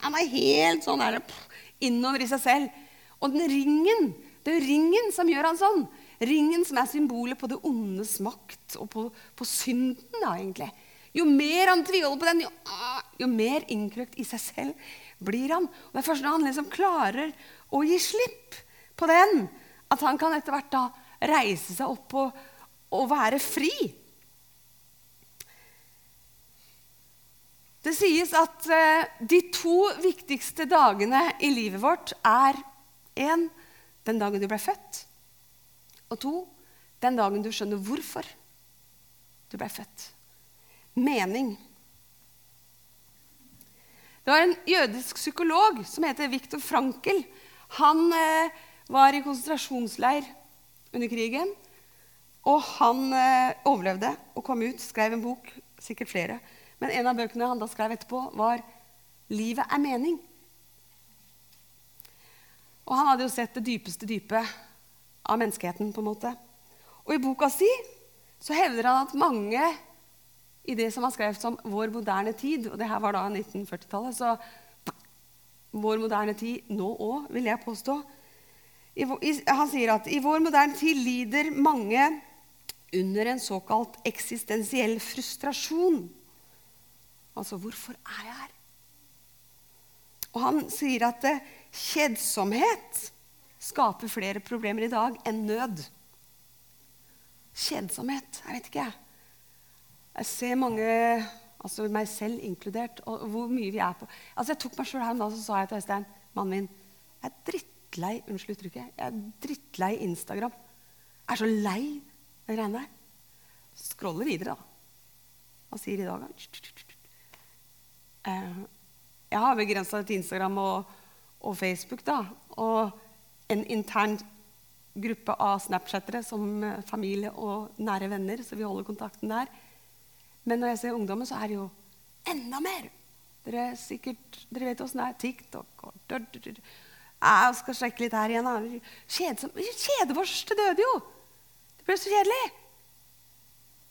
Han 0.02 0.16
er 0.16 0.32
helt 0.32 0.86
sånn 0.86 1.02
der, 1.04 1.20
innover 1.84 2.22
i 2.24 2.28
seg 2.28 2.40
selv. 2.40 2.70
Og 3.20 3.34
den 3.34 3.50
ringen, 3.52 4.14
det 4.44 4.54
er 4.54 4.62
jo 4.62 4.68
ringen 4.68 5.12
som 5.12 5.28
gjør 5.28 5.50
han 5.50 5.60
sånn. 5.60 5.82
Ringen 6.20 6.66
som 6.68 6.80
er 6.82 6.90
symbolet 6.92 7.40
på 7.40 7.48
det 7.48 7.62
ondes 7.68 8.18
makt 8.24 8.76
og 8.82 8.90
på, 8.92 9.06
på 9.40 9.48
synden. 9.48 10.20
da, 10.20 10.36
egentlig. 10.36 10.70
Jo 11.16 11.26
mer 11.26 11.72
han 11.72 11.86
tviholder 11.88 12.20
på 12.22 12.28
den, 12.30 12.44
jo, 12.46 12.50
ah, 12.70 13.00
jo 13.18 13.30
mer 13.32 13.66
innkrøkt 13.74 14.20
i 14.20 14.26
seg 14.28 14.42
selv 14.44 14.92
blir 15.24 15.56
han. 15.56 15.66
Og 15.66 15.96
Det 15.96 16.02
er 16.02 16.10
først 16.10 16.26
når 16.26 16.36
han 16.36 16.48
liksom 16.50 16.70
klarer 16.74 17.32
å 17.74 17.82
gi 17.88 17.98
slipp 18.04 18.60
på 19.00 19.08
den, 19.10 19.48
at 19.90 20.04
han 20.06 20.20
kan 20.22 20.36
etter 20.36 20.54
hvert 20.54 20.72
da 20.74 20.84
reise 21.32 21.74
seg 21.76 21.90
opp 21.90 22.14
og, 22.20 22.46
og 22.96 23.10
være 23.10 23.40
fri. 23.42 23.74
Det 27.80 27.96
sies 27.96 28.32
at 28.36 28.68
eh, 28.76 29.08
de 29.24 29.40
to 29.56 29.82
viktigste 30.04 30.68
dagene 30.70 31.30
i 31.42 31.52
livet 31.54 31.82
vårt 31.82 32.12
er 32.28 32.60
én 33.16 33.48
den 34.08 34.20
dagen 34.20 34.42
du 34.42 34.48
ble 34.52 34.60
født, 34.62 35.06
og 36.10 36.20
to 36.22 36.34
den 37.04 37.18
dagen 37.20 37.44
du 37.46 37.52
skjønner 37.54 37.80
hvorfor 37.80 38.28
du 39.50 39.58
ble 39.58 39.70
født. 39.72 40.10
Mening. 41.00 41.54
Det 44.26 44.34
var 44.34 44.44
en 44.44 44.58
jødisk 44.68 45.18
psykolog 45.18 45.80
som 45.88 46.06
heter 46.06 46.30
Viktor 46.30 46.62
Frankel. 46.62 47.24
Han 47.80 48.10
eh, 48.14 48.52
var 48.92 49.16
i 49.16 49.24
konsentrasjonsleir 49.26 50.28
under 50.94 51.10
krigen. 51.10 51.54
Og 52.50 52.62
han 52.78 53.14
eh, 53.14 53.58
overlevde 53.70 54.12
og 54.36 54.46
kom 54.46 54.62
ut, 54.66 54.82
skrev 54.82 55.16
en 55.16 55.24
bok, 55.24 55.50
sikkert 55.82 56.12
flere. 56.12 56.40
Men 56.80 56.94
en 56.96 57.10
av 57.12 57.18
bøkene 57.18 57.50
han 57.52 57.62
da 57.62 57.68
skrev 57.70 57.96
etterpå, 57.96 58.30
var 58.38 58.64
'Livet 59.30 59.66
er 59.70 59.78
mening'. 59.78 60.18
Og 62.90 62.96
han 62.98 63.12
hadde 63.12 63.28
jo 63.28 63.30
sett 63.30 63.54
det 63.54 63.66
dypeste 63.68 64.08
dypet 64.10 64.48
av 65.30 65.40
menneskeheten. 65.40 65.94
på 65.94 66.02
en 66.02 66.10
måte. 66.10 66.34
Og 67.06 67.16
i 67.16 67.22
boka 67.22 67.50
si 67.54 67.70
så 68.40 68.56
hevder 68.56 68.88
han 68.88 69.08
at 69.08 69.16
mange 69.20 69.62
i 70.70 70.76
det 70.76 70.92
som 70.94 71.04
han 71.04 71.12
skrev 71.12 71.36
som 71.36 71.58
'vår 71.64 71.92
moderne 71.92 72.34
tid', 72.34 72.72
og 72.72 72.78
det 72.78 72.88
her 72.88 73.00
var 73.00 73.12
da 73.12 73.30
1940-tallet, 73.30 74.16
så 74.16 74.38
vår 75.72 75.98
moderne 75.98 76.34
tid 76.34 76.70
nå 76.70 76.96
òg, 77.00 77.30
vil 77.34 77.44
jeg 77.44 77.62
påstå. 77.66 78.02
I, 78.96 79.04
i, 79.22 79.34
han 79.48 79.70
sier 79.70 79.94
at 79.94 80.08
i 80.08 80.20
vår 80.20 80.40
moderne 80.40 80.76
tid 80.76 80.96
lider 80.96 81.52
mange 81.52 82.22
under 82.94 83.26
en 83.26 83.40
såkalt 83.40 84.00
eksistensiell 84.06 85.00
frustrasjon. 85.00 86.10
Altså 87.38 87.58
hvorfor 87.58 87.94
er 87.94 88.26
jeg 88.26 88.38
her? 88.42 88.56
Og 90.34 90.42
han 90.42 90.60
sier 90.70 91.08
at 91.08 91.24
eh, 91.26 91.46
kjedsomhet 91.74 93.12
skaper 93.60 94.12
flere 94.12 94.42
problemer 94.44 94.88
i 94.88 94.92
dag 94.92 95.18
enn 95.28 95.44
nød. 95.48 95.84
Kjedsomhet 97.60 98.42
Jeg 98.46 98.56
vet 98.56 98.70
ikke, 98.70 98.86
jeg. 98.86 98.94
Jeg 100.20 100.28
ser 100.30 100.60
mange, 100.60 100.86
altså 101.60 101.88
meg 101.92 102.08
selv 102.12 102.40
inkludert, 102.44 103.02
og 103.08 103.26
hvor 103.32 103.52
mye 103.52 103.72
vi 103.72 103.82
er 103.84 103.96
på 104.00 104.08
Altså 104.36 104.54
Jeg 104.54 104.62
tok 104.64 104.78
meg 104.80 104.90
sjøl 104.90 105.04
her 105.04 105.14
om 105.16 105.22
dagen 105.24 105.36
så 105.36 105.44
sa 105.44 105.60
jeg 105.62 105.72
til 105.72 105.82
Øystein, 105.82 106.08
mannen 106.38 106.56
min 106.56 106.70
Jeg 107.20 107.32
er 107.32 107.38
drittlei 107.52 108.14
unnskyld 108.28 108.58
uttrykket, 108.58 108.96
jeg 108.96 109.06
er 109.06 109.20
drittlei 109.44 109.94
Instagram. 110.06 110.56
Jeg 111.26 111.36
er 111.36 111.42
så 111.42 111.50
lei 111.50 111.82
de 112.48 112.56
greiene 112.56 112.80
der. 112.80 112.88
Scroller 113.80 114.28
videre, 114.28 114.56
da. 114.56 114.70
Hva 115.70 115.78
sier 115.78 116.02
i 116.02 116.08
dag? 116.08 116.24
Eh, 118.30 118.62
jeg 119.30 119.44
har 119.44 119.60
begrensa 119.60 120.02
til 120.02 120.20
Instagram 120.20 120.58
og, 120.58 120.96
og, 121.40 121.58
Facebook. 121.58 122.02
da, 122.06 122.24
Og 122.58 122.92
en 123.50 123.64
intern 123.66 124.18
gruppe 125.00 125.34
av 125.34 125.60
snapchattere 125.64 126.22
som 126.26 126.64
eh, 126.64 126.82
familie 126.90 127.32
og 127.32 127.80
nære 127.82 128.10
venner. 128.12 128.44
Så 128.46 128.58
vi 128.58 128.68
holder 128.68 128.88
kontakten 128.88 129.32
der. 129.32 129.50
Men 130.48 130.62
når 130.62 130.74
jeg 130.74 130.82
ser 130.84 130.98
ungdommen, 130.98 131.28
så 131.30 131.40
er 131.40 131.52
det 131.52 131.60
jo 131.60 131.68
enda 132.30 132.62
mer. 132.64 132.90
Dere, 133.46 133.72
sikkert, 133.80 134.44
dere 134.52 134.72
vet 134.72 134.84
åssen 134.84 135.02
det 135.02 135.08
er. 135.08 135.20
TikTok 135.26 135.86
og 135.88 136.00
dør, 136.10 136.26
dør, 136.34 136.48
dør. 136.50 136.64
Jeg 137.20 137.56
skal 137.60 137.76
sjekke 137.76 138.06
litt 138.06 138.16
her 138.16 138.32
igjen. 138.32 138.80
Kjedebørste 139.12 140.56
døde 140.56 140.86
jo! 140.86 140.96
Det 141.80 141.88
ble 141.88 141.98
så 142.00 142.12
kjedelig. 142.14 142.44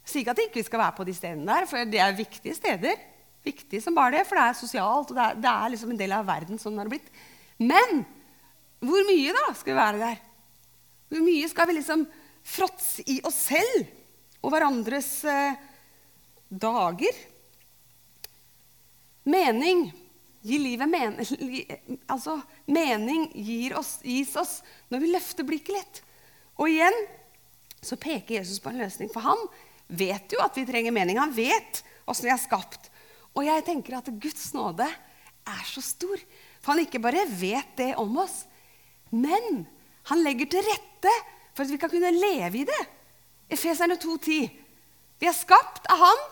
Jeg 0.05 0.13
sier 0.13 0.23
ikke 0.23 0.33
at 0.33 0.41
vi 0.41 0.47
ikke 0.49 0.65
skal 0.65 0.81
være 0.81 0.97
på 0.97 1.05
de 1.05 1.15
stedene 1.17 1.49
der, 1.51 1.67
for 1.69 1.91
det 1.93 2.01
er 2.01 2.15
viktige 2.17 2.57
steder. 2.57 3.03
Viktig 3.45 3.81
som 3.85 3.97
bare 3.97 4.17
det, 4.17 4.23
For 4.29 4.39
det 4.39 4.45
er 4.47 4.57
sosialt, 4.57 5.11
og 5.13 5.19
det 5.19 5.25
er, 5.25 5.43
det 5.45 5.51
er 5.51 5.75
liksom 5.75 5.93
en 5.93 6.01
del 6.01 6.15
av 6.17 6.25
verden. 6.29 6.61
sånn 6.61 6.79
det 6.79 6.85
har 6.87 6.93
blitt. 6.95 7.11
Men 7.61 8.07
hvor 8.85 9.07
mye 9.09 9.35
da 9.35 9.47
skal 9.59 9.73
vi 9.73 9.79
være 9.79 10.03
der? 10.03 10.19
Hvor 11.09 11.25
mye 11.25 11.49
skal 11.51 11.69
vi 11.71 11.79
liksom 11.79 12.05
fråtse 12.47 13.05
i 13.11 13.19
oss 13.27 13.41
selv 13.49 13.89
og 14.43 14.53
hverandres 14.53 15.11
eh, 15.29 15.57
dager? 16.49 17.23
Mening 19.29 19.89
gir 20.47 20.63
livet 20.63 20.89
men, 20.89 21.19
altså, 22.07 22.39
mening 22.71 23.27
gir 23.35 23.75
oss, 23.77 23.99
gis 24.07 24.37
oss 24.39 24.61
når 24.93 25.03
vi 25.03 25.11
løfter 25.13 25.49
blikket 25.49 25.75
litt. 25.75 26.03
Og 26.59 26.71
igjen 26.71 26.95
så 27.85 27.99
peker 28.01 28.39
Jesus 28.39 28.63
på 28.63 28.71
en 28.73 28.81
løsning. 28.81 29.11
For 29.13 29.25
han 29.27 29.43
vet 29.89 30.33
jo 30.35 30.41
at 30.43 30.57
vi 30.59 30.67
trenger 30.69 30.95
mening. 30.95 31.19
Han 31.21 31.35
vet 31.35 31.83
åssen 32.09 32.29
vi 32.29 32.35
er 32.35 32.41
skapt. 32.41 32.89
Og 33.37 33.45
jeg 33.47 33.65
tenker 33.67 33.99
at 33.99 34.11
Guds 34.23 34.51
nåde 34.57 34.87
er 34.89 35.65
så 35.69 35.83
stor. 35.85 36.23
For 36.59 36.75
han 36.75 36.87
ikke 36.87 37.03
bare 37.03 37.27
vet 37.31 37.77
det 37.79 37.93
om 38.01 38.17
oss, 38.23 38.43
men 39.11 39.67
han 40.11 40.25
legger 40.25 40.51
til 40.53 40.65
rette 40.67 41.13
for 41.55 41.65
at 41.65 41.73
vi 41.73 41.81
kan 41.81 41.93
kunne 41.93 42.15
leve 42.15 42.63
i 42.63 42.67
det. 42.69 42.81
Efeserne 43.53 43.99
2,10. 44.01 44.49
Vi 45.19 45.27
er 45.27 45.37
skapt 45.37 45.89
av 45.91 46.03
Han 46.03 46.25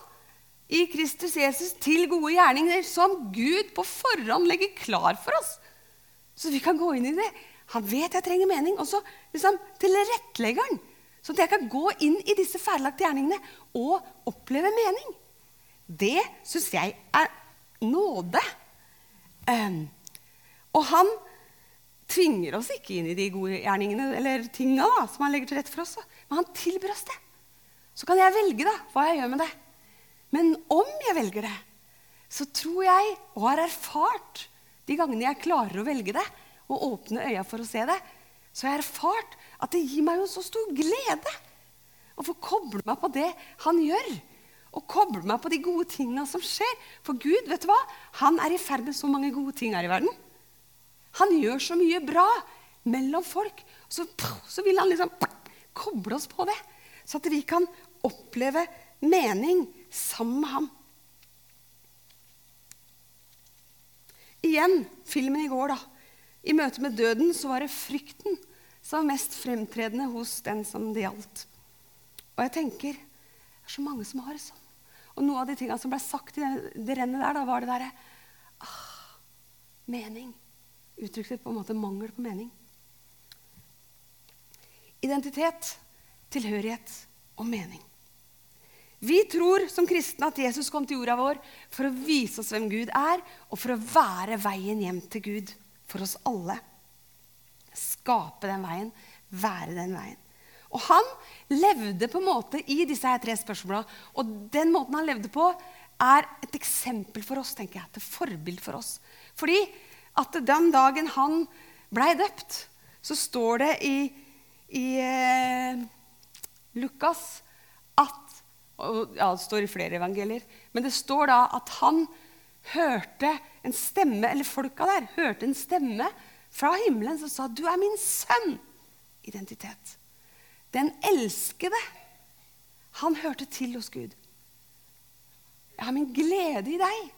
i 0.77 0.83
Kristus 0.91 1.35
Jesus 1.39 1.73
til 1.83 2.07
gode 2.11 2.33
gjerninger 2.35 2.83
som 2.87 3.15
Gud 3.35 3.71
på 3.75 3.85
forhånd 3.87 4.47
legger 4.49 4.75
klar 4.77 5.17
for 5.19 5.35
oss. 5.39 5.57
Så 6.37 6.51
vi 6.53 6.61
kan 6.63 6.77
gå 6.79 6.93
inn 6.97 7.09
i 7.09 7.15
det. 7.17 7.27
Han 7.73 7.85
vet 7.87 8.13
jeg 8.13 8.23
trenger 8.23 8.49
mening. 8.49 8.77
Og 8.79 8.87
så 8.87 9.01
liksom, 9.33 9.57
tilrettelegger 9.81 10.69
han 10.69 10.79
så 11.27 11.33
at 11.33 11.41
jeg 11.43 11.51
kan 11.51 11.65
gå 11.67 11.89
inn 12.05 12.13
i 12.23 12.37
disse 12.37 12.59
ferdiglagte 12.61 13.03
gjerningene 13.03 13.35
og 13.75 14.29
oppleve 14.31 14.69
mening. 14.71 15.09
Det 15.83 16.21
syns 16.47 16.69
jeg 16.71 16.93
er 17.11 17.27
nåde. 17.83 18.39
Um, 19.43 19.81
og 20.71 20.85
han 20.87 21.11
tvinger 22.07 22.57
oss 22.57 22.71
ikke 22.73 22.97
inn 22.97 23.09
i 23.11 23.15
de 23.17 23.27
gode 23.33 23.59
gjerningene 23.61 24.09
eller 24.17 24.47
tinga 24.53 24.87
da, 24.87 25.05
som 25.11 25.25
han 25.25 25.33
legger 25.35 25.51
til 25.51 25.59
rette 25.59 25.73
for 25.73 25.83
oss. 25.83 25.97
Men 26.29 26.41
han 26.41 26.51
tilbyr 26.55 26.93
oss 26.93 27.05
det. 27.07 27.17
Så 27.97 28.07
kan 28.07 28.19
jeg 28.19 28.35
velge 28.35 28.67
da, 28.67 28.75
hva 28.93 29.07
jeg 29.09 29.21
gjør 29.21 29.31
med 29.33 29.41
det. 29.43 29.49
Men 30.35 30.53
om 30.73 30.91
jeg 31.07 31.17
velger 31.17 31.47
det, 31.47 31.55
så 32.29 32.47
tror 32.51 32.83
jeg, 32.83 33.15
og 33.35 33.47
har 33.47 33.63
erfart 33.63 34.47
de 34.87 34.97
gangene 34.99 35.25
jeg 35.25 35.43
klarer 35.45 35.81
å 35.81 35.87
velge 35.87 36.15
det, 36.15 36.25
og 36.67 36.83
åpne 36.91 37.25
øya 37.29 37.43
for 37.47 37.63
å 37.63 37.67
se 37.67 37.83
det, 37.87 37.95
så 38.51 38.67
har 38.67 38.77
jeg 38.77 38.83
erfart 38.83 39.37
at 39.63 39.71
det 39.73 39.83
gir 39.85 40.03
meg 40.05 40.19
jo 40.19 40.27
så 40.29 40.43
stor 40.43 40.71
glede 40.75 41.33
å 42.17 42.25
få 42.25 42.35
koble 42.41 42.81
meg 42.85 42.99
på 42.99 43.11
det 43.13 43.29
han 43.63 43.79
gjør. 43.83 44.09
Og 44.77 44.85
koble 44.89 45.23
meg 45.25 45.39
på 45.41 45.49
de 45.53 45.61
gode 45.63 45.87
tingene 45.89 46.25
som 46.29 46.43
skjer. 46.43 46.73
For 47.05 47.17
Gud 47.17 47.47
vet 47.49 47.63
du 47.63 47.69
hva? 47.69 47.77
Han 48.21 48.37
er 48.43 48.53
i 48.53 48.61
ferd 48.61 48.85
med 48.85 48.97
så 48.97 49.09
mange 49.09 49.31
gode 49.33 49.55
ting 49.57 49.73
her 49.77 49.87
i 49.87 49.91
verden. 49.91 50.11
Han 51.19 51.33
gjør 51.39 51.63
så 51.63 51.77
mye 51.79 52.01
bra 52.05 52.27
mellom 52.87 53.25
folk. 53.25 53.63
Så, 53.89 54.05
så 54.47 54.63
vil 54.65 54.79
han 54.79 54.89
liksom 54.91 55.11
koble 55.77 56.17
oss 56.17 56.27
på 56.29 56.45
det, 56.49 56.57
så 57.05 57.19
at 57.19 57.29
vi 57.31 57.41
kan 57.47 57.65
oppleve 58.05 58.65
mening 58.99 59.65
sammen 59.93 60.41
med 60.41 60.51
ham. 60.51 60.69
Igjen 64.47 64.83
filmen 65.07 65.45
i 65.45 65.51
går, 65.51 65.73
da. 65.73 65.79
I 66.47 66.55
møte 66.55 66.81
med 66.83 66.95
døden 66.95 67.33
så 67.35 67.51
var 67.51 67.63
det 67.63 67.73
frykten 67.73 68.37
som 68.79 69.01
var 69.01 69.09
mest 69.09 69.33
fremtredende 69.35 70.07
hos 70.13 70.37
den 70.45 70.63
som 70.67 70.93
det 70.95 71.03
gjaldt. 71.03 71.43
Og 72.37 72.45
jeg 72.45 72.53
tenker 72.55 72.95
det 72.95 73.73
er 73.73 73.73
så 73.73 73.83
mange 73.83 74.05
som 74.07 74.21
har 74.23 74.37
det 74.37 74.45
sånn. 74.45 74.63
Og 75.17 75.25
noe 75.25 75.41
av 75.41 75.49
de 75.49 75.57
tingene 75.59 75.79
som 75.81 75.91
ble 75.91 75.99
sagt 75.99 76.37
i 76.39 76.45
det, 76.45 76.95
rennet 76.95 77.19
der, 77.19 77.35
da, 77.35 77.43
var 77.43 77.65
det 77.65 77.71
derre 77.71 77.89
ah, 78.63 79.17
Mening. 79.91 80.29
Uttrykte 80.97 81.37
på 81.41 81.51
en 81.51 81.59
måte 81.59 81.75
mangel 81.77 82.11
på 82.13 82.23
mening. 82.25 82.49
Identitet, 85.05 85.75
tilhørighet 86.33 86.93
og 87.37 87.45
mening. 87.45 87.83
Vi 88.99 89.19
tror 89.29 89.67
som 89.69 89.85
kristne 89.85 90.31
at 90.31 90.39
Jesus 90.41 90.71
kom 90.73 90.87
til 90.89 90.97
jorda 90.97 91.13
vår 91.19 91.37
for 91.69 91.85
å 91.85 91.93
vise 91.93 92.41
oss 92.41 92.49
hvem 92.53 92.65
Gud 92.71 92.89
er, 92.89 93.21
og 93.53 93.61
for 93.61 93.75
å 93.75 93.81
være 93.81 94.39
veien 94.41 94.81
hjem 94.81 95.03
til 95.05 95.25
Gud 95.27 95.53
for 95.87 96.01
oss 96.03 96.17
alle 96.25 96.57
skape 97.77 98.49
den 98.49 98.65
veien, 98.65 98.89
være 99.29 99.75
den 99.77 99.93
veien. 99.95 100.23
Og 100.75 100.81
han 100.89 101.05
levde 101.53 102.09
på 102.11 102.19
en 102.19 102.27
måte 102.27 102.61
i 102.67 102.81
disse 102.89 103.07
her 103.07 103.21
tre 103.23 103.37
spørsmåla. 103.39 103.83
Og 104.19 104.31
den 104.51 104.73
måten 104.73 104.97
han 104.97 105.07
levde 105.07 105.31
på, 105.31 105.45
er 106.03 106.27
et 106.43 106.57
eksempel 106.57 107.23
for 107.25 107.39
oss, 107.41 107.53
tenker 107.57 107.79
jeg. 107.79 107.87
Et 107.87 108.03
forbilde 108.03 108.63
for 108.63 108.77
oss. 108.77 108.97
Fordi 109.37 109.61
at 110.17 110.39
den 110.47 110.71
dagen 110.73 111.09
han 111.15 111.43
blei 111.93 112.13
døpt, 112.19 112.63
så 113.01 113.15
står 113.15 113.63
det 113.63 113.73
i, 113.87 113.97
i 114.75 114.85
eh, 115.01 115.83
Lukas 116.81 117.25
at 117.97 118.23
og, 118.77 119.15
ja, 119.17 119.31
Det 119.33 119.41
står 119.41 119.65
i 119.65 119.69
flere 119.71 119.97
evangelier. 119.97 120.43
Men 120.71 120.85
det 120.85 120.93
står 120.93 121.31
da 121.31 121.37
at 121.57 121.71
han 121.79 122.03
hørte 122.75 123.31
en 123.65 123.73
stemme, 123.73 124.27
eller 124.29 124.45
folka 124.45 124.85
der 124.85 125.07
hørte 125.15 125.47
en 125.47 125.55
stemme 125.57 126.09
fra 126.53 126.75
himmelen 126.83 127.17
som 127.17 127.29
sa, 127.29 127.47
'Du 127.47 127.65
er 127.65 127.77
min 127.77 127.97
sønn.' 127.97 128.59
Identitet. 129.23 129.97
Den 130.73 130.93
elskede. 131.03 131.79
Han 133.01 133.15
hørte 133.15 133.45
til 133.45 133.73
hos 133.75 133.89
Gud. 133.89 134.13
Jeg 135.77 135.85
har 135.85 135.91
min 135.91 136.13
glede 136.13 136.71
i 136.71 136.77
deg. 136.79 137.11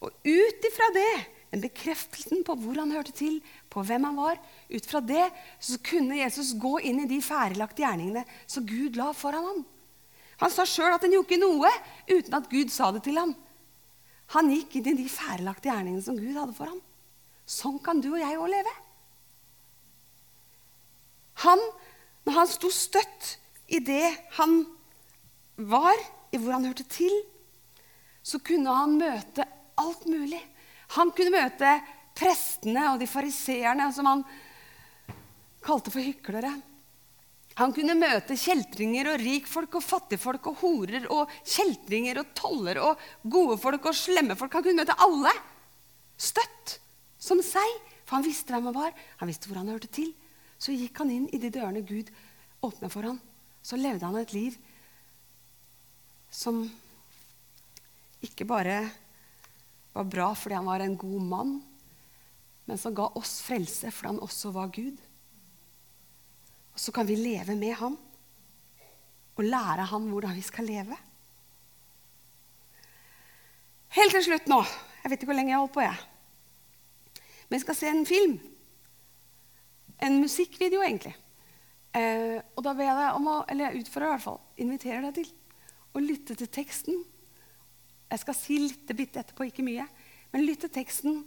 Og 0.00 0.10
ut 0.10 0.66
ifra 0.66 0.88
det, 0.94 1.14
den 1.52 1.62
bekreftelsen 1.64 2.42
på 2.44 2.56
hvor 2.60 2.76
han 2.76 2.92
hørte 2.92 3.14
til, 3.16 3.38
på 3.72 3.82
hvem 3.86 4.04
han 4.04 4.18
var, 4.18 4.40
ut 4.68 4.88
fra 4.88 5.00
det 5.00 5.26
så 5.56 5.78
kunne 5.84 6.20
Jesus 6.20 6.52
gå 6.60 6.74
inn 6.84 7.02
i 7.04 7.08
de 7.08 7.20
ferdiglagte 7.24 7.84
gjerningene 7.84 8.24
som 8.46 8.66
Gud 8.68 8.98
la 9.00 9.10
foran 9.16 9.46
ham. 9.46 9.62
Han 10.42 10.52
sa 10.54 10.66
sjøl 10.68 10.92
at 10.94 11.02
han 11.02 11.14
gjorde 11.16 11.30
ikke 11.32 11.40
noe 11.42 11.70
uten 12.10 12.36
at 12.38 12.50
Gud 12.52 12.70
sa 12.72 12.90
det 12.94 13.02
til 13.08 13.16
ham. 13.18 13.32
Han 14.36 14.52
gikk 14.52 14.76
inn 14.78 14.92
i 14.92 14.98
de 15.00 15.08
ferdiglagte 15.10 15.70
gjerningene 15.70 16.04
som 16.04 16.18
Gud 16.20 16.36
hadde 16.36 16.56
for 16.56 16.70
ham. 16.70 16.82
Sånn 17.48 17.80
kan 17.80 18.02
du 18.04 18.10
og 18.12 18.20
jeg 18.20 18.36
òg 18.36 18.52
leve. 18.52 18.74
Han, 21.48 21.62
når 22.26 22.40
han 22.42 22.50
sto 22.50 22.68
støtt 22.74 23.36
i 23.72 23.80
det 23.84 24.04
han 24.36 24.60
var, 25.56 25.96
i 26.34 26.36
hvor 26.36 26.58
han 26.58 26.66
hørte 26.68 26.84
til, 26.92 27.14
så 28.20 28.40
kunne 28.44 28.74
han 28.74 28.98
møte 29.00 29.46
alt 29.80 30.04
mulig. 30.10 30.40
Han 30.96 31.12
kunne 31.16 31.34
møte 31.34 31.76
prestene 32.18 32.86
og 32.92 33.02
de 33.02 33.08
fariseerne 33.10 33.90
som 33.94 34.08
han 34.08 34.24
kalte 35.64 35.92
for 35.92 36.02
hyklere. 36.02 36.54
Han 37.58 37.72
kunne 37.74 37.96
møte 37.98 38.36
kjeltringer 38.38 39.10
og 39.12 39.22
rikfolk 39.22 39.80
og 39.80 39.82
fattigfolk 39.82 40.46
og 40.46 40.60
horer 40.60 41.08
og 41.10 41.32
kjeltringer 41.42 42.20
og 42.22 42.30
toller 42.38 42.78
og 42.84 43.00
gode 43.26 43.56
folk 43.58 43.88
og 43.90 43.98
slemme 43.98 44.36
folk. 44.38 44.54
Han 44.54 44.66
kunne 44.66 44.84
møte 44.84 44.98
alle 45.02 45.32
støtt 46.18 46.78
som 47.18 47.42
seg, 47.42 47.74
for 48.06 48.18
han 48.18 48.26
visste 48.26 48.54
hvem 48.54 48.70
han 48.70 48.76
var. 48.76 48.94
Han 49.18 49.30
visste 49.30 49.50
hvor 49.50 49.58
han 49.58 49.72
hørte 49.74 49.90
til. 49.90 50.12
Så 50.58 50.74
gikk 50.74 51.02
han 51.02 51.10
inn 51.14 51.26
i 51.34 51.42
de 51.42 51.50
dørene 51.54 51.82
Gud 51.86 52.12
åpna 52.62 52.90
for 52.90 53.10
ham. 53.10 53.18
Så 53.62 53.78
levde 53.78 54.06
han 54.06 54.18
et 54.22 54.34
liv 54.34 54.54
som 56.30 56.62
ikke 58.22 58.46
bare 58.48 58.80
var 59.98 60.08
bra 60.12 60.28
fordi 60.38 60.58
han 60.58 60.68
var 60.68 60.84
en 60.84 60.96
god 60.98 61.22
mann, 61.32 61.54
men 62.68 62.78
som 62.78 62.94
ga 62.94 63.08
oss 63.18 63.38
frelse 63.42 63.90
fordi 63.94 64.12
han 64.12 64.22
også 64.24 64.52
var 64.54 64.70
Gud. 64.74 64.98
Og 66.74 66.82
så 66.82 66.94
kan 66.94 67.08
vi 67.08 67.16
leve 67.18 67.56
med 67.58 67.74
ham 67.80 67.96
og 69.38 69.46
lære 69.46 69.86
ham 69.90 70.10
hvordan 70.12 70.36
vi 70.36 70.44
skal 70.46 70.68
leve. 70.68 70.98
Helt 73.96 74.12
til 74.14 74.24
slutt 74.26 74.50
nå 74.50 74.58
Jeg 74.60 75.10
vet 75.10 75.22
ikke 75.22 75.30
hvor 75.30 75.38
lenge 75.38 75.50
jeg 75.50 75.56
har 75.56 75.64
holdt 75.64 75.74
på. 75.74 75.80
jeg. 75.80 77.24
Men 77.48 77.56
jeg 77.56 77.64
skal 77.64 77.76
se 77.78 77.88
en 77.88 78.06
film. 78.06 78.34
En 80.04 80.18
musikkvideo, 80.20 80.82
egentlig. 80.84 81.14
Eh, 81.96 82.42
og 82.54 82.64
da 82.66 82.74
ber 82.76 82.84
jeg 82.84 82.98
deg 82.98 83.16
om 83.16 83.28
å, 83.30 83.36
eller 83.48 83.70
jeg 83.70 83.84
utfordrer 83.84 84.10
i 84.10 84.12
hvert 84.16 84.26
fall, 84.26 84.40
inviterer 84.60 85.06
deg 85.06 85.14
til 85.16 85.30
å 85.96 86.02
lytte 86.02 86.36
til 86.36 86.50
teksten. 86.52 86.98
Jeg 88.08 88.22
skal 88.22 88.36
si 88.36 88.58
litt 88.62 88.96
bitte 88.96 89.20
etterpå, 89.20 89.48
ikke 89.48 89.66
mye. 89.66 89.84
Men 90.32 90.44
lytt 90.44 90.64
til 90.64 90.72
teksten 90.72 91.22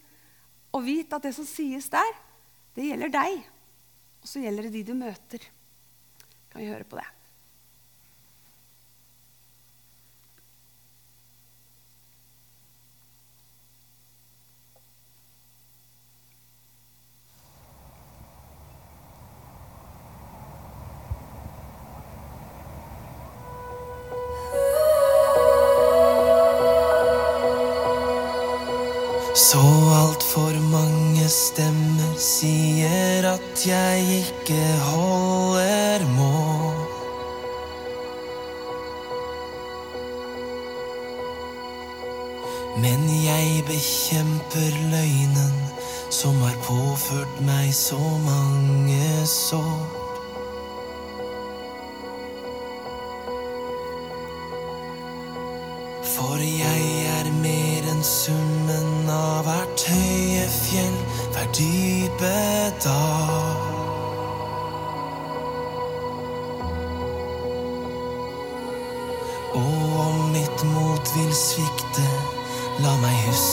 og 0.72 0.86
vit 0.86 1.12
at 1.14 1.24
det 1.26 1.34
som 1.36 1.48
sies 1.48 1.90
der, 1.92 2.14
det 2.76 2.88
gjelder 2.88 3.12
deg. 3.14 3.42
Og 4.22 4.30
så 4.30 4.44
gjelder 4.44 4.68
det 4.68 4.76
de 4.78 4.84
du 4.92 4.94
møter. 4.98 5.48
Kan 6.52 6.64
vi 6.64 6.70
høre 6.72 6.88
på 6.88 7.00
det? 7.00 7.08
Men 42.78 43.10
jeg 43.26 43.64
bekjemper 43.68 44.78
løgnen 44.92 45.58
som 46.10 46.36
har 46.42 46.56
påført 46.64 47.42
meg 47.44 47.74
så 47.76 48.00
mange 48.24 49.26
sår. 49.28 50.02
For 56.14 56.40
jeg 56.40 56.88
er 57.18 57.32
mer 57.42 57.92
enn 57.92 58.04
summen 58.06 59.10
av 59.12 59.44
hvert 59.48 59.86
høye 59.92 60.48
fjell, 60.56 60.98
hver 61.36 61.52
dype 61.58 62.34
dal. 62.84 63.70
Og 69.60 70.02
om 70.08 70.28
mitt 70.32 70.68
mot 70.72 71.16
vil 71.18 71.34
svikte, 71.36 71.81
la 72.82 72.96
meg 72.98 73.18
huske 73.26 73.51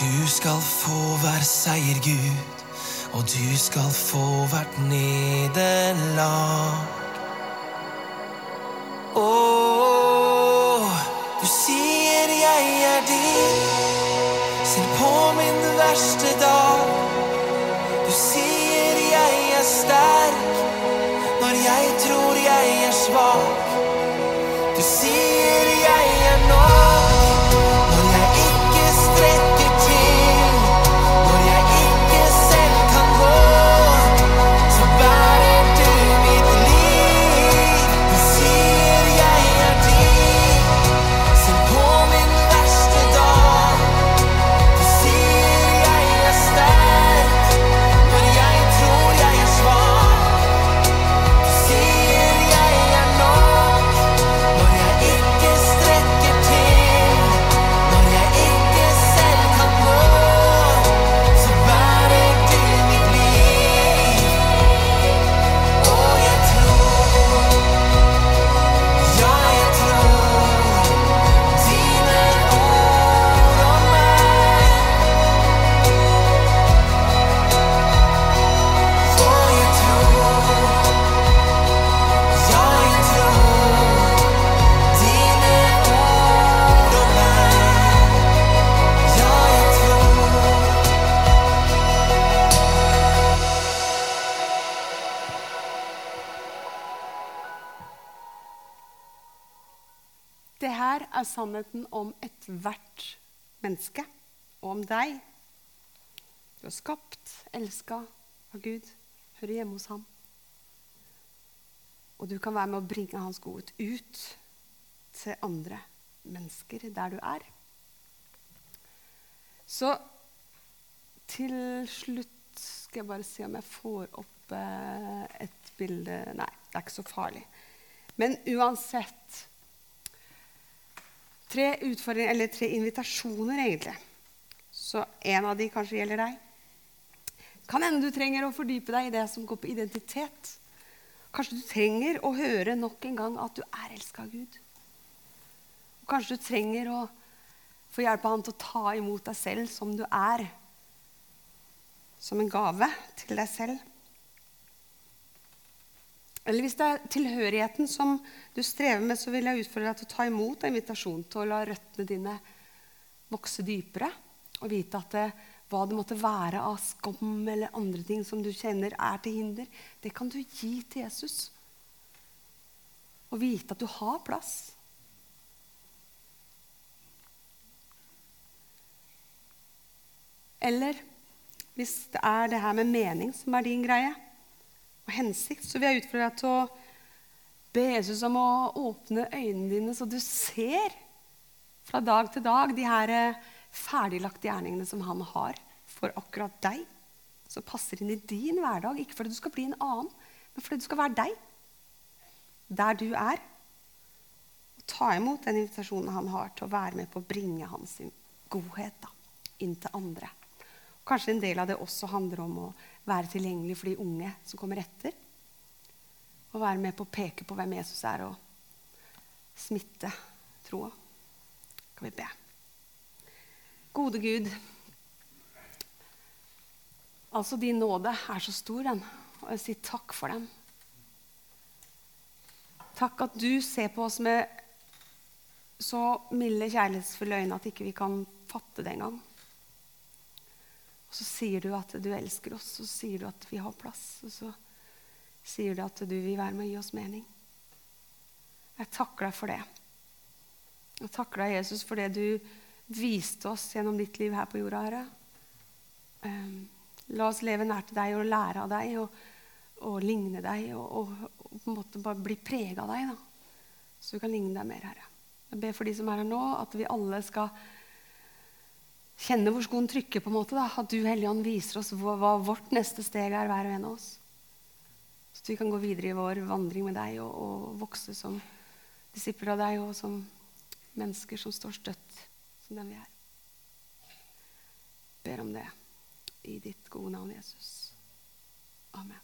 Du 0.00 0.28
skal 0.28 0.60
få 0.60 1.16
hver 1.22 1.42
seier, 1.42 1.98
Gud, 2.02 2.36
og 3.12 3.22
du 3.22 3.58
skal 3.58 3.90
få 3.92 4.46
hvert 4.50 4.78
nederlag. 4.90 6.72
Åh, 9.16 10.88
du 11.40 11.46
sier 11.46 12.28
jeg 12.46 12.64
er 12.94 13.06
din, 13.10 13.62
Selv 14.64 14.90
på 14.98 15.12
min 15.38 15.60
verste 15.78 16.30
dag. 16.42 16.80
Du 18.06 18.10
sier 18.10 18.98
jeg 19.14 19.34
er 19.58 19.62
sterk 19.62 20.42
når 21.40 21.54
jeg 21.70 21.84
tror 22.06 22.34
jeg 22.34 22.66
er 22.88 22.92
svak. 23.04 23.63
Sannheten 101.34 101.86
om 101.94 102.12
ethvert 102.24 103.06
menneske 103.64 104.04
og 104.62 104.76
om 104.76 104.82
deg. 104.88 105.18
Du 106.60 106.68
er 106.68 106.74
skapt, 106.74 107.32
elska 107.52 108.00
av 108.54 108.62
Gud, 108.64 108.86
hører 109.40 109.58
hjemme 109.58 109.76
hos 109.76 109.88
ham. 109.92 110.04
Og 112.22 112.30
du 112.30 112.38
kan 112.38 112.54
være 112.56 112.70
med 112.72 112.80
å 112.80 112.88
bringe 112.88 113.20
hans 113.20 113.40
godhet 113.42 113.74
ut 113.80 114.22
til 115.14 115.44
andre 115.44 115.80
mennesker 116.24 116.88
der 116.94 117.14
du 117.14 117.18
er. 117.20 117.44
Så 119.66 119.90
til 121.28 121.56
slutt 121.90 122.30
skal 122.60 123.02
jeg 123.02 123.10
bare 123.10 123.26
se 123.26 123.44
om 123.46 123.56
jeg 123.58 123.66
får 123.66 124.18
opp 124.22 124.54
eh, 124.54 125.22
et 125.42 125.72
bilde 125.78 126.20
Nei, 126.38 126.50
det 126.70 126.78
er 126.78 126.84
ikke 126.84 126.94
så 126.94 127.06
farlig. 127.08 127.42
Men 128.20 128.36
uansett 128.54 129.40
Tre 131.54 131.68
eller 131.78 132.50
tre 132.50 132.68
invitasjoner, 132.74 133.60
egentlig. 133.68 133.94
Så 134.74 135.04
en 135.22 135.46
av 135.46 135.54
de 135.56 135.68
kanskje 135.70 136.00
gjelder 136.00 136.18
deg. 136.24 136.40
Kan 137.70 137.84
hende 137.86 138.02
du 138.02 138.10
trenger 138.12 138.44
å 138.44 138.52
fordype 138.52 138.92
deg 138.92 139.08
i 139.08 139.14
det 139.14 139.24
som 139.30 139.46
går 139.46 139.60
på 139.62 139.70
identitet. 139.70 140.50
Kanskje 141.34 141.60
du 141.60 141.62
trenger 141.66 142.18
å 142.26 142.34
høre 142.34 142.74
nok 142.78 143.06
en 143.06 143.16
gang 143.18 143.38
at 143.42 143.54
du 143.56 143.62
er 143.64 143.94
elska 143.94 144.26
av 144.26 144.34
Gud. 144.34 144.58
Og 146.02 146.10
kanskje 146.10 146.36
du 146.36 146.44
trenger 146.44 146.90
å 146.92 147.00
få 147.94 148.04
hjelp 148.04 148.26
av 148.26 148.34
Han 148.34 148.44
til 148.44 148.54
å 148.54 148.62
ta 148.66 148.94
imot 148.98 149.24
deg 149.30 149.38
selv 149.38 149.70
som 149.70 149.94
du 149.96 150.04
er. 150.10 150.44
Som 152.18 152.42
en 152.42 152.50
gave 152.50 152.90
til 153.22 153.38
deg 153.38 153.50
selv. 153.50 153.93
Eller 156.44 156.64
hvis 156.64 156.76
det 156.76 156.86
er 156.86 157.06
tilhørigheten 157.08 157.88
som 157.88 158.18
du 158.52 158.60
strever 158.62 159.00
med, 159.00 159.16
så 159.16 159.32
vil 159.32 159.48
jeg 159.48 159.64
utfordre 159.64 159.92
deg 159.92 160.00
til 160.02 160.08
å 160.10 160.12
ta 160.12 160.26
imot 160.28 160.64
en 160.64 160.74
invitasjon 160.74 161.24
til 161.24 161.40
å 161.40 161.48
la 161.48 161.62
røttene 161.64 162.08
dine 162.08 162.34
vokse 163.32 163.64
dypere. 163.64 164.10
Og 164.60 164.68
vite 164.70 165.00
at 165.00 165.16
det, 165.16 165.24
hva 165.72 165.82
det 165.88 165.96
måtte 165.96 166.18
være 166.20 166.60
av 166.60 166.76
skam 166.82 167.48
eller 167.48 167.72
andre 167.76 168.04
ting 168.04 168.22
som 168.28 168.44
du 168.44 168.52
kjenner 168.52 168.92
er 168.92 169.22
til 169.24 169.40
hinder, 169.40 169.68
det 170.04 170.12
kan 170.14 170.28
du 170.28 170.38
gi 170.42 170.76
til 170.82 171.06
Jesus. 171.06 171.48
Og 173.32 173.40
vite 173.40 173.72
at 173.72 173.80
du 173.80 173.88
har 173.88 174.20
plass. 174.26 174.52
Eller 180.64 181.00
hvis 181.74 181.96
det 182.12 182.20
er 182.24 182.52
det 182.52 182.60
her 182.62 182.76
med 182.76 182.92
mening 182.92 183.32
som 183.36 183.56
er 183.56 183.66
din 183.66 183.82
greie, 183.84 184.12
og 185.04 185.12
hensikt, 185.12 185.66
så 185.66 185.78
vil 185.78 185.90
jeg 185.90 186.04
utfordre 186.04 186.30
til 186.38 186.50
å 186.50 186.66
be 187.74 187.84
Jesus 187.96 188.22
om 188.26 188.38
å 188.38 188.48
åpne 188.78 189.26
øynene 189.32 189.70
dine, 189.70 189.94
så 189.96 190.06
du 190.08 190.16
ser 190.22 190.94
fra 191.84 192.00
dag 192.00 192.30
til 192.32 192.44
dag 192.44 192.72
de 192.76 192.84
her 192.86 193.12
eh, 193.12 193.40
ferdiglagte 193.74 194.48
gjerningene 194.48 194.86
som 194.88 195.02
han 195.04 195.20
har 195.34 195.58
for 195.90 196.14
akkurat 196.16 196.54
deg. 196.64 196.84
Som 197.50 197.66
passer 197.66 198.00
inn 198.00 198.14
i 198.14 198.20
din 198.24 198.60
hverdag. 198.62 198.98
Ikke 198.98 199.18
fordi 199.18 199.34
du 199.34 199.36
skal 199.36 199.52
bli 199.54 199.66
en 199.68 199.76
annen, 199.76 200.08
men 200.54 200.64
fordi 200.64 200.80
du 200.80 200.86
skal 200.86 201.02
være 201.02 201.18
deg. 201.18 201.34
Der 202.72 202.96
du 202.98 203.10
er. 203.12 203.42
Og 204.78 204.86
ta 204.90 205.10
imot 205.18 205.44
den 205.44 205.60
invitasjonen 205.62 206.14
han 206.14 206.30
har 206.32 206.54
til 206.54 206.66
å 206.66 206.72
være 206.72 207.02
med 207.02 207.10
på 207.12 207.20
å 207.20 207.28
bringe 207.28 207.68
hans 207.68 207.98
godhet 208.52 208.96
da, 209.02 209.12
inn 209.66 209.76
til 209.80 209.98
andre. 209.98 210.30
Kanskje 211.04 211.34
en 211.34 211.42
del 211.42 211.60
av 211.60 211.68
det 211.68 211.76
også 211.76 212.08
handler 212.14 212.46
om 212.46 212.58
å 212.64 212.72
være 213.04 213.30
tilgjengelig 213.34 213.76
for 213.78 213.90
de 213.90 214.00
unge 214.00 214.30
som 214.46 214.60
kommer 214.60 214.80
etter. 214.82 215.14
Og 216.54 216.62
være 216.62 216.80
med 216.80 216.94
på 216.96 217.06
å 217.06 217.12
peke 217.12 217.46
på 217.46 217.56
hvem 217.58 217.76
Jesus 217.78 218.04
er, 218.06 218.26
og 218.28 219.58
smitte 219.58 220.10
troa. 220.66 220.90
Kan 221.94 222.08
vi 222.08 222.14
be. 222.14 222.26
Gode 223.94 224.20
Gud. 224.22 224.50
Altså, 227.34 227.58
din 227.58 227.78
nåde 227.82 228.14
er 228.14 228.42
så 228.42 228.54
stor, 228.54 228.82
den. 228.86 229.02
Og 229.42 229.50
jeg 229.54 229.62
sier 229.64 229.82
takk 229.82 230.14
for 230.14 230.30
den. 230.30 230.46
Takk 232.94 233.26
at 233.26 233.38
du 233.38 233.58
ser 233.62 233.90
på 233.90 234.04
oss 234.06 234.20
med 234.22 234.46
så 235.82 236.00
milde, 236.30 236.70
kjærlighetsfulle 236.70 237.42
øyne 237.42 237.58
at 237.58 237.66
ikke 237.66 237.88
vi 237.88 237.94
kan 237.96 238.20
fatte 238.50 238.84
det 238.86 238.94
engang. 238.94 239.18
Og 241.14 241.18
så 241.20 241.24
sier 241.28 241.62
du 241.62 241.68
at 241.78 241.92
du 242.02 242.08
elsker 242.10 242.56
oss, 242.56 242.72
og 242.82 242.88
så 242.88 242.90
sier 242.90 243.20
du 243.22 243.28
at 243.28 243.44
vi 243.46 243.60
har 243.62 243.74
plass. 243.78 244.02
Og 244.26 244.32
så 244.34 244.48
sier 245.46 245.76
du 245.78 245.84
at 245.84 246.00
du 246.02 246.10
vil 246.10 246.34
være 246.34 246.56
med 246.56 246.64
å 246.64 246.70
gi 246.72 246.78
oss 246.80 246.88
mening. 246.96 247.22
Jeg 248.80 248.90
takker 248.90 249.28
deg 249.28 249.36
for 249.38 249.52
det. 249.52 249.60
Jeg 250.98 251.12
takker 251.14 251.44
deg, 251.44 251.52
Jesus, 251.60 251.84
for 251.86 252.02
det 252.02 252.08
du 252.16 252.50
viste 252.98 253.46
oss 253.46 253.68
gjennom 253.76 253.94
ditt 254.00 254.18
liv 254.18 254.34
her 254.34 254.50
på 254.50 254.58
jorda, 254.58 254.80
Herre. 254.88 255.04
Um, 256.26 256.66
la 257.14 257.30
oss 257.30 257.44
leve 257.46 257.62
nær 257.68 257.86
til 257.86 258.00
deg 258.00 258.16
og 258.18 258.26
lære 258.26 258.64
av 258.64 258.74
deg 258.74 258.98
og, 259.04 259.22
og 259.86 260.02
ligne 260.02 260.42
deg 260.42 260.72
og, 260.74 260.82
og, 260.82 261.14
og, 261.44 261.54
på 261.60 261.70
en 261.70 261.78
måte 261.78 262.02
bare 262.02 262.26
bli 262.26 262.40
prega 262.42 262.82
av 262.82 262.90
deg, 262.90 263.14
da. 263.14 263.62
så 264.02 264.16
vi 264.16 264.24
kan 264.26 264.34
ligne 264.34 264.50
deg 264.58 264.66
mer, 264.66 264.90
Herre. 264.90 265.08
Jeg 265.54 265.62
ber 265.62 265.78
for 265.78 265.86
de 265.86 265.94
som 265.94 266.10
er 266.10 266.24
her 266.24 266.26
nå, 266.26 266.42
at 266.58 266.74
vi 266.74 266.90
alle 266.90 267.22
skal 267.22 267.54
kjenne 269.20 269.52
hvor 269.54 269.64
skoen 269.64 269.88
trykker. 269.90 270.20
på 270.20 270.30
en 270.30 270.36
måte 270.36 270.58
da. 270.58 270.66
At 270.80 270.90
du, 270.90 271.00
Helligånd, 271.06 271.44
viser 271.46 271.80
oss 271.80 271.92
hva, 271.92 272.16
hva, 272.20 272.36
vårt 272.42 272.72
neste 272.74 273.04
steg 273.06 273.32
er, 273.32 273.48
hver 273.50 273.70
og 273.70 273.76
en 273.76 273.88
av 273.88 273.96
oss. 273.96 274.08
Så 275.34 275.46
vi 275.50 275.58
kan 275.58 275.70
gå 275.70 275.80
videre 275.82 276.12
i 276.12 276.16
vår 276.16 276.44
vandring 276.48 276.86
med 276.86 276.98
deg 276.98 277.18
og, 277.24 277.32
og 277.32 277.80
vokse 277.82 278.14
som 278.14 278.38
disipler 279.14 279.54
av 279.54 279.64
deg 279.64 279.80
og 279.82 279.92
som 279.98 280.20
mennesker 280.94 281.40
som 281.40 281.54
står 281.54 281.74
støtt 281.80 282.22
som 282.66 282.78
den 282.78 282.94
vi 282.94 283.00
er. 283.00 283.10
Ber 285.24 285.42
om 285.42 285.52
det 285.54 285.66
i 286.44 286.58
ditt 286.62 286.90
gode 286.92 287.16
navn, 287.16 287.32
Jesus. 287.34 287.92
Amen. 288.92 289.23